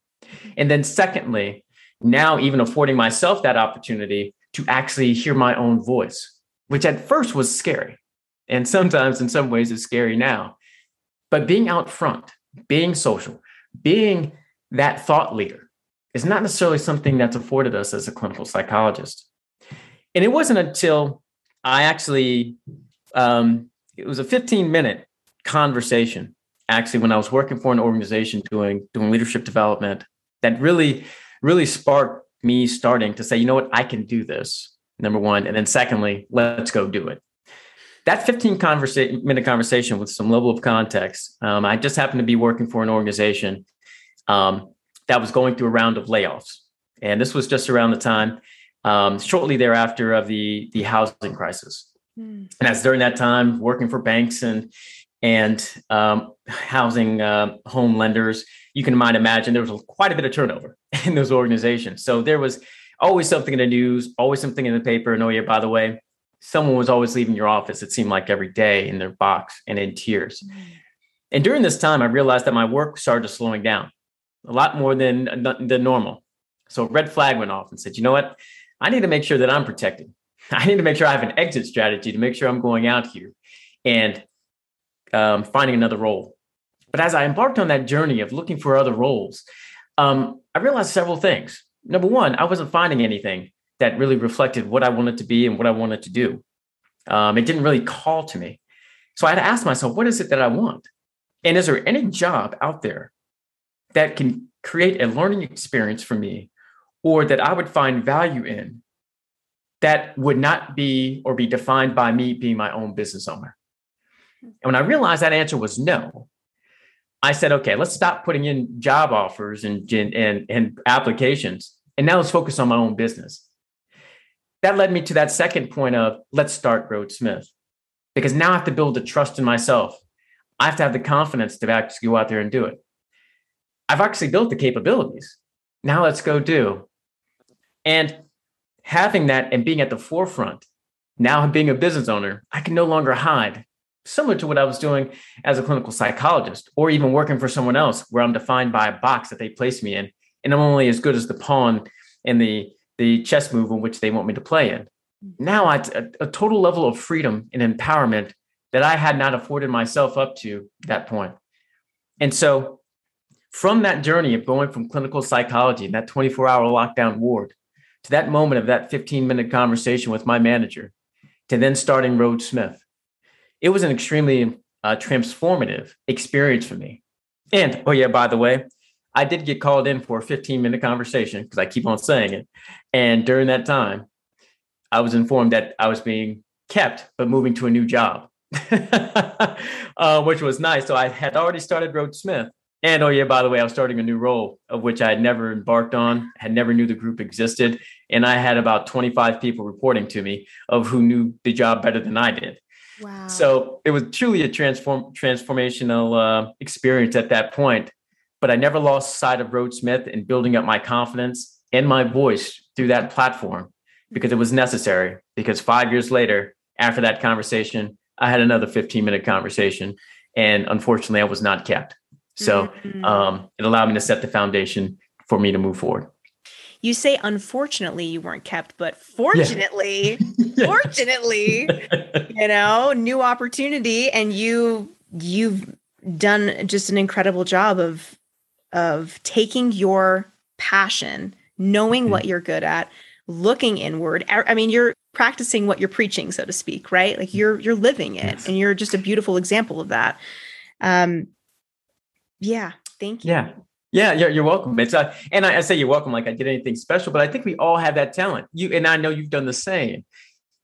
And 0.59 0.71
then, 0.71 0.85
secondly, 0.85 1.65
now 2.03 2.39
even 2.39 2.61
affording 2.61 2.95
myself 2.95 3.43
that 3.45 3.57
opportunity 3.57 4.35
to 4.53 4.67
actually 4.69 5.15
hear 5.15 5.33
my 5.33 5.55
own 5.55 5.83
voice, 5.83 6.39
which 6.69 6.85
at 6.85 7.01
first 7.01 7.35
was 7.35 7.57
scary. 7.57 7.99
And 8.49 8.69
sometimes, 8.69 9.23
in 9.23 9.31
some 9.31 9.49
ways, 9.49 9.73
is 9.73 9.83
scary 9.83 10.15
now. 10.15 10.59
But 11.31 11.47
being 11.47 11.71
out 11.71 11.89
front, 11.89 12.31
being 12.69 12.95
social, 12.95 13.41
being 13.81 14.33
that 14.73 15.07
thought 15.07 15.35
leader 15.35 15.71
is 16.15 16.25
not 16.25 16.43
necessarily 16.43 16.79
something 16.79 17.19
that's 17.19 17.37
afforded 17.37 17.75
us 17.75 17.95
as 17.95 18.09
a 18.09 18.13
clinical 18.13 18.45
psychologist. 18.45 19.29
And 20.15 20.25
it 20.25 20.29
wasn't 20.29 20.59
until 20.59 21.23
I 21.65 21.85
actually, 21.85 22.57
um, 23.15 23.71
it 23.97 24.07
was 24.07 24.19
a 24.19 24.25
15 24.25 24.71
minute 24.71 25.07
conversation 25.45 26.35
actually 26.69 27.01
when 27.01 27.13
I 27.13 27.17
was 27.17 27.33
working 27.33 27.59
for 27.59 27.73
an 27.73 27.81
organization 27.81 28.43
doing 28.51 28.89
doing 28.95 29.11
leadership 29.11 29.45
development 29.45 30.05
that 30.41 30.61
really 30.61 31.05
really 31.43 31.67
sparked 31.67 32.27
me 32.43 32.67
starting 32.67 33.15
to 33.15 33.25
say, 33.25 33.37
you 33.37 33.45
know 33.45 33.55
what, 33.55 33.69
I 33.73 33.83
can 33.83 34.05
do 34.05 34.25
this. 34.25 34.77
Number 34.99 35.19
one, 35.19 35.47
and 35.47 35.57
then 35.57 35.67
secondly, 35.67 36.27
let's 36.31 36.71
go 36.71 36.89
do 36.89 37.09
it. 37.09 37.21
That 38.07 38.25
15 38.25 38.59
conversa- 38.59 39.23
minute 39.25 39.45
conversation 39.45 39.99
with 39.99 40.11
some 40.11 40.31
level 40.31 40.51
of 40.51 40.61
context. 40.61 41.37
Um, 41.43 41.65
I 41.65 41.77
just 41.77 41.97
happened 41.97 42.21
to 42.21 42.25
be 42.25 42.37
working 42.37 42.69
for 42.69 42.83
an 42.83 42.89
organization 42.89 43.65
um, 44.29 44.73
that 45.09 45.21
was 45.21 45.31
going 45.31 45.55
through 45.57 45.69
a 45.69 45.71
round 45.71 45.99
of 45.99 46.07
layoffs. 46.07 46.59
And 47.01 47.21
this 47.21 47.35
was 47.35 47.47
just 47.47 47.69
around 47.69 47.91
the 47.91 47.97
time, 47.99 48.41
um, 48.85 49.19
shortly 49.19 49.57
thereafter, 49.57 50.13
of 50.13 50.27
the, 50.27 50.71
the 50.73 50.83
housing 50.83 51.35
crisis. 51.35 51.91
Mm. 52.19 52.53
And 52.61 52.69
as 52.69 52.83
during 52.83 53.01
that 53.01 53.17
time, 53.17 53.59
working 53.59 53.89
for 53.89 53.99
banks 53.99 54.43
and 54.43 54.73
and 55.25 55.73
um, 55.89 56.33
housing 56.49 57.21
uh, 57.21 57.57
home 57.67 57.97
lenders, 57.97 58.45
you 58.75 58.83
can 58.83 58.97
might 58.97 59.15
imagine 59.15 59.55
there 59.55 59.63
was 59.63 59.85
quite 59.87 60.11
a 60.11 60.17
bit 60.17 60.25
of 60.25 60.33
turnover 60.33 60.77
in 61.05 61.15
those 61.15 61.31
organizations. 61.31 62.03
So 62.03 62.23
there 62.23 62.41
was 62.41 62.61
always 62.99 63.29
something 63.29 63.55
in 63.55 63.59
the 63.59 63.67
news, 63.67 64.13
always 64.19 64.41
something 64.41 64.67
in 64.67 64.75
the 64.75 64.81
paper. 64.81 65.15
And 65.15 65.23
oh 65.23 65.29
yeah, 65.29 65.43
by 65.43 65.61
the 65.61 65.69
way, 65.69 66.03
someone 66.41 66.77
was 66.77 66.89
always 66.89 67.15
leaving 67.15 67.37
your 67.37 67.47
office. 67.47 67.85
It 67.85 67.93
seemed 67.93 68.11
like 68.11 68.31
every 68.31 68.49
day 68.49 68.89
in 68.89 68.99
their 68.99 69.11
box 69.11 69.63
and 69.69 69.79
in 69.79 69.95
tears. 69.95 70.43
Mm. 70.43 70.63
And 71.31 71.45
during 71.45 71.63
this 71.63 71.79
time, 71.79 72.03
I 72.03 72.07
realized 72.07 72.45
that 72.47 72.55
my 72.55 72.65
work 72.65 72.99
started 72.99 73.29
slowing 73.29 73.63
down 73.63 73.93
a 74.47 74.53
lot 74.53 74.77
more 74.77 74.95
than 74.95 75.45
than 75.61 75.83
normal. 75.83 76.23
So 76.69 76.89
red 76.89 77.13
flag 77.13 77.39
went 77.39 77.51
off 77.51 77.71
and 77.71 77.79
said, 77.79 77.97
you 77.97 78.03
know 78.03 78.13
what? 78.13 78.39
I 78.81 78.91
need 78.91 79.03
to 79.03 79.09
make 79.09 79.25
sure 79.25 79.39
that 79.39 79.51
I'm 79.51 79.65
protected. 79.65 80.13
I 80.51 80.65
need 80.67 80.77
to 80.77 80.83
make 80.83 80.97
sure 80.97 81.07
I 81.07 81.13
have 81.13 81.23
an 81.23 81.39
exit 81.39 81.67
strategy 81.67 82.13
to 82.13 82.19
make 82.19 82.35
sure 82.35 82.49
I'm 82.49 82.61
going 82.61 82.87
out 82.87 83.07
here 83.07 83.33
and 83.85 84.23
um, 85.13 85.45
finding 85.45 85.75
another 85.75 85.97
role. 85.97 86.37
But 86.91 87.01
as 87.01 87.15
I 87.15 87.25
embarked 87.25 87.59
on 87.59 87.69
that 87.69 87.87
journey 87.87 88.21
of 88.21 88.33
looking 88.33 88.59
for 88.59 88.77
other 88.77 88.93
roles, 88.93 89.45
um, 89.99 90.41
I 90.55 90.59
realized 90.59 90.91
several 90.91 91.17
things. 91.17 91.65
Number 91.85 92.07
one, 92.07 92.37
I 92.37 92.45
wasn't 92.45 92.71
finding 92.71 93.03
anything 93.03 93.51
that 93.81 93.99
really 93.99 94.17
reflected 94.17 94.69
what 94.69 94.85
I 94.85 94.91
wanted 94.91 95.19
to 95.19 95.25
be 95.25 95.47
and 95.47 95.59
what 95.59 95.67
I 95.67 95.71
wanted 95.71 96.03
to 96.03 96.11
do. 96.11 96.45
Um, 97.07 97.37
it 97.39 97.47
didn't 97.47 97.65
really 97.65 97.81
call 97.81 98.25
to 98.27 98.39
me. 98.39 98.61
So 99.17 99.27
I 99.27 99.31
had 99.31 99.37
to 99.37 99.45
ask 99.45 99.67
myself, 99.67 99.95
what 99.95 100.07
is 100.07 100.21
it 100.21 100.31
that 100.31 100.41
I 100.41 100.47
want? 100.47 100.89
And 101.45 101.59
is 101.59 101.67
there 101.67 101.87
any 101.87 102.07
job 102.07 102.57
out 102.61 102.83
there 102.83 103.12
that 103.95 104.17
can 104.17 104.49
create 104.63 105.03
a 105.03 105.07
learning 105.07 105.43
experience 105.43 106.03
for 106.03 106.15
me 106.15 106.51
or 107.03 107.25
that 107.25 107.41
I 107.41 107.53
would 107.53 107.69
find 107.69 108.05
value 108.05 108.45
in 108.45 108.83
that 109.81 110.17
would 110.17 110.39
not 110.39 110.77
be 110.77 111.21
or 111.25 111.35
be 111.35 111.47
defined 111.47 111.95
by 111.95 112.13
me 112.13 112.33
being 112.35 112.57
my 112.57 112.73
own 112.73 112.95
business 112.95 113.29
owner. 113.29 113.57
And 114.43 114.55
when 114.63 114.77
I 114.77 114.81
realized 114.81 115.23
that 115.23 115.33
answer 115.33 115.57
was 115.57 115.79
no, 115.79 116.29
I 117.23 117.33
said, 117.33 117.53
okay, 117.53 117.77
let's 117.77 117.93
stop 117.93 118.25
putting 118.25 118.45
in 118.45 118.81
job 118.81 119.13
offers 119.13 119.65
and, 119.65 119.91
and, 119.93 120.47
and 120.49 120.79
applications. 120.87 121.77
And 121.97 122.07
now 122.07 122.17
let's 122.17 122.31
focus 122.31 122.59
on 122.59 122.69
my 122.69 122.77
own 122.77 122.97
business. 122.97 123.49
That 124.63 124.77
led 124.77 124.93
me 124.93 125.03
to 125.03 125.15
that 125.15 125.31
second 125.31 125.71
point 125.71 125.97
of 125.97 126.19
let's 126.33 126.53
start 126.53 126.89
Rhodesmith. 126.89 127.47
Because 128.15 128.33
now 128.33 128.51
I 128.51 128.55
have 128.55 128.65
to 128.65 128.71
build 128.71 128.95
the 128.95 129.01
trust 129.01 129.39
in 129.39 129.45
myself. 129.45 129.97
I 130.61 130.67
have 130.67 130.77
to 130.77 130.83
have 130.83 130.93
the 130.93 131.01
confidence 131.01 131.59
to 131.59 131.71
actually 131.71 132.09
go 132.09 132.17
out 132.17 132.29
there 132.29 132.41
and 132.41 132.51
do 132.51 132.65
it. 132.65 132.83
I've 133.93 134.01
actually 134.01 134.29
built 134.29 134.49
the 134.49 134.57
capabilities. 134.57 135.37
Now 135.85 136.05
let's 136.05 136.23
go 136.23 136.41
do. 136.41 136.89
And 137.85 138.17
having 138.85 139.27
that 139.27 139.53
and 139.53 139.67
being 139.67 139.83
at 139.83 139.91
the 139.91 139.99
forefront, 139.99 140.65
now 141.19 141.47
being 141.47 141.69
a 141.69 141.75
business 141.75 142.09
owner, 142.09 142.43
I 142.51 142.63
can 142.63 142.73
no 142.73 142.87
longer 142.87 143.13
hide. 143.13 143.67
Similar 144.07 144.37
to 144.37 144.47
what 144.47 144.57
I 144.57 144.65
was 144.65 144.79
doing 144.79 145.11
as 145.45 145.59
a 145.59 145.63
clinical 145.63 145.93
psychologist, 145.93 146.71
or 146.75 146.89
even 146.89 147.13
working 147.13 147.39
for 147.39 147.49
someone 147.49 147.77
else 147.77 148.07
where 148.09 148.25
I'm 148.25 148.33
defined 148.33 148.73
by 148.73 148.89
a 148.89 148.99
box 148.99 149.29
that 149.29 149.39
they 149.39 149.51
place 149.51 149.83
me 149.83 149.95
in. 149.95 150.11
And 150.43 150.55
I'm 150.55 150.61
only 150.61 150.89
as 150.89 150.99
good 150.99 151.15
as 151.15 151.27
the 151.27 151.35
pawn 151.35 151.87
in 152.25 152.39
the, 152.39 152.71
the 152.97 153.23
chess 153.25 153.53
move 153.53 153.71
in 153.71 153.83
which 153.83 154.01
they 154.01 154.11
want 154.11 154.27
me 154.27 154.33
to 154.33 154.41
play 154.41 154.71
in. 154.71 154.89
Now, 155.39 155.67
I, 155.67 155.83
a 156.19 156.27
total 156.27 156.63
level 156.63 156.87
of 156.87 156.99
freedom 156.99 157.51
and 157.53 157.61
empowerment 157.61 158.33
that 158.73 158.83
I 158.83 158.97
had 158.97 159.19
not 159.19 159.35
afforded 159.35 159.69
myself 159.69 160.17
up 160.17 160.35
to 160.37 160.71
that 160.87 161.09
point. 161.09 161.35
And 162.19 162.33
so 162.33 162.81
from 163.53 163.83
that 163.83 164.03
journey 164.03 164.35
of 164.35 164.47
going 164.47 164.71
from 164.71 164.89
clinical 164.89 165.23
psychology, 165.23 165.85
in 165.85 165.93
that 165.93 166.09
24 166.09 166.49
hour 166.49 166.65
lockdown 166.65 167.19
ward, 167.19 167.55
to 168.05 168.11
that 168.11 168.31
moment 168.31 168.59
of 168.59 168.67
that 168.67 168.91
15 168.91 169.27
minute 169.27 169.51
conversation 169.51 170.11
with 170.11 170.27
my 170.27 170.39
manager, 170.39 170.93
to 171.49 171.57
then 171.57 171.75
starting 171.75 172.19
Rhodesmith, 172.19 172.83
it 173.61 173.69
was 173.69 173.83
an 173.83 173.91
extremely 173.91 174.59
uh, 174.83 174.97
transformative 174.97 175.93
experience 176.09 176.67
for 176.67 176.75
me. 176.75 177.03
And 177.53 177.83
oh, 177.87 177.93
yeah, 177.93 178.09
by 178.09 178.27
the 178.27 178.37
way, 178.37 178.65
I 179.15 179.25
did 179.25 179.45
get 179.45 179.61
called 179.61 179.87
in 179.87 180.01
for 180.01 180.19
a 180.19 180.23
15 180.23 180.63
minute 180.63 180.81
conversation 180.81 181.43
because 181.43 181.59
I 181.59 181.67
keep 181.67 181.87
on 181.87 181.99
saying 181.99 182.33
it. 182.33 182.49
And 182.93 183.25
during 183.27 183.49
that 183.49 183.67
time, 183.67 184.07
I 184.91 185.01
was 185.01 185.15
informed 185.15 185.53
that 185.53 185.75
I 185.79 185.89
was 185.89 186.01
being 186.01 186.43
kept, 186.69 187.11
but 187.19 187.29
moving 187.29 187.55
to 187.55 187.67
a 187.67 187.71
new 187.71 187.85
job, 187.85 188.29
uh, 189.97 190.23
which 190.23 190.41
was 190.41 190.59
nice. 190.59 190.87
So 190.87 190.97
I 190.97 191.09
had 191.09 191.37
already 191.37 191.61
started 191.61 191.93
Rhodesmith. 191.93 192.51
And 192.83 193.03
oh 193.03 193.09
yeah, 193.09 193.25
by 193.25 193.43
the 193.43 193.49
way, 193.49 193.61
I 193.61 193.63
was 193.63 193.73
starting 193.73 194.01
a 194.01 194.03
new 194.03 194.19
role 194.19 194.59
of 194.69 194.83
which 194.83 195.01
I 195.01 195.11
had 195.11 195.21
never 195.21 195.53
embarked 195.53 195.95
on, 195.95 196.33
had 196.39 196.53
never 196.53 196.75
knew 196.75 196.87
the 196.87 196.95
group 196.95 197.21
existed, 197.21 197.79
and 198.11 198.27
I 198.27 198.35
had 198.35 198.57
about 198.57 198.89
25 198.89 199.41
people 199.41 199.65
reporting 199.65 200.09
to 200.09 200.23
me 200.23 200.49
of 200.69 200.89
who 200.89 201.01
knew 201.03 201.35
the 201.45 201.53
job 201.53 201.83
better 201.83 202.01
than 202.01 202.17
I 202.17 202.33
did. 202.33 202.59
Wow. 203.01 203.29
So 203.29 203.81
it 203.85 203.93
was 203.93 204.05
truly 204.11 204.43
a 204.43 204.49
transform 204.49 205.13
transformational 205.15 206.17
uh, 206.49 206.53
experience 206.61 207.15
at 207.17 207.29
that 207.29 207.55
point. 207.55 207.91
But 208.41 208.51
I 208.51 208.57
never 208.57 208.81
lost 208.81 209.21
sight 209.21 209.41
of 209.41 209.53
Rhodesmith 209.53 210.09
and 210.13 210.27
building 210.27 210.57
up 210.57 210.65
my 210.65 210.81
confidence 210.81 211.61
and 211.73 211.87
my 211.87 212.03
voice 212.03 212.61
through 212.75 212.89
that 212.89 213.11
platform 213.11 213.73
because 214.11 214.33
it 214.33 214.39
was 214.39 214.53
necessary. 214.53 215.19
Because 215.37 215.61
five 215.61 215.93
years 215.93 216.11
later, 216.11 216.55
after 216.79 217.01
that 217.03 217.21
conversation, 217.21 217.97
I 218.19 218.31
had 218.31 218.41
another 218.41 218.67
15 218.67 219.05
minute 219.05 219.25
conversation, 219.25 219.95
and 220.37 220.67
unfortunately, 220.67 221.21
I 221.21 221.25
was 221.25 221.43
not 221.43 221.65
kept. 221.65 221.95
So 222.37 222.69
mm-hmm. 222.69 223.05
um, 223.05 223.51
it 223.59 223.65
allowed 223.65 223.87
me 223.89 223.95
to 223.95 224.01
set 224.01 224.23
the 224.23 224.29
foundation 224.29 224.99
for 225.29 225.39
me 225.39 225.53
to 225.53 225.59
move 225.59 225.77
forward. 225.77 226.09
You 226.81 226.95
say 226.95 227.19
unfortunately 227.23 228.05
you 228.05 228.21
weren't 228.21 228.45
kept, 228.45 228.77
but 228.77 228.97
fortunately, 229.17 230.19
yeah. 230.39 230.67
fortunately, 230.67 231.69
you 232.31 232.49
know, 232.49 232.93
new 232.93 233.23
opportunity 233.23 234.11
and 234.11 234.33
you 234.33 234.95
you've 235.21 235.75
done 236.17 236.67
just 236.67 236.91
an 236.91 236.99
incredible 236.99 237.45
job 237.45 237.79
of 237.79 238.19
of 238.73 239.23
taking 239.23 239.73
your 239.73 240.33
passion, 240.59 241.35
knowing 241.59 242.05
mm-hmm. 242.05 242.13
what 242.13 242.25
you're 242.25 242.41
good 242.41 242.65
at, 242.65 242.91
looking 243.27 243.79
inward. 243.79 244.25
I 244.29 244.55
mean, 244.55 244.71
you're 244.71 244.95
practicing 245.13 245.67
what 245.67 245.79
you're 245.79 245.89
preaching, 245.89 246.33
so 246.33 246.45
to 246.45 246.53
speak, 246.53 246.91
right? 246.91 247.19
Like 247.19 247.35
you're 247.35 247.61
you're 247.61 247.75
living 247.75 248.17
it 248.17 248.25
yes. 248.25 248.49
and 248.49 248.59
you're 248.59 248.75
just 248.75 248.95
a 248.95 248.99
beautiful 248.99 249.37
example 249.37 249.81
of 249.81 249.89
that. 249.89 250.19
Um 250.81 251.29
yeah, 252.43 252.73
thank 252.99 253.25
you. 253.25 253.31
Yeah. 253.31 253.53
Yeah, 253.95 254.15
you're, 254.15 254.31
you're 254.31 254.45
welcome. 254.45 254.81
It's 254.81 254.95
uh, 254.95 255.15
and 255.31 255.45
I, 255.45 255.59
I 255.59 255.61
say 255.61 255.75
you're 255.75 255.87
welcome 255.87 256.13
like 256.13 256.27
I 256.27 256.33
did 256.33 256.49
anything 256.49 256.77
special, 256.77 257.13
but 257.13 257.21
I 257.21 257.29
think 257.29 257.45
we 257.45 257.57
all 257.57 257.77
have 257.77 257.95
that 257.97 258.15
talent. 258.15 258.47
You 258.55 258.71
and 258.73 258.87
I 258.87 258.97
know 258.97 259.11
you've 259.11 259.29
done 259.29 259.45
the 259.45 259.53
same. 259.53 260.07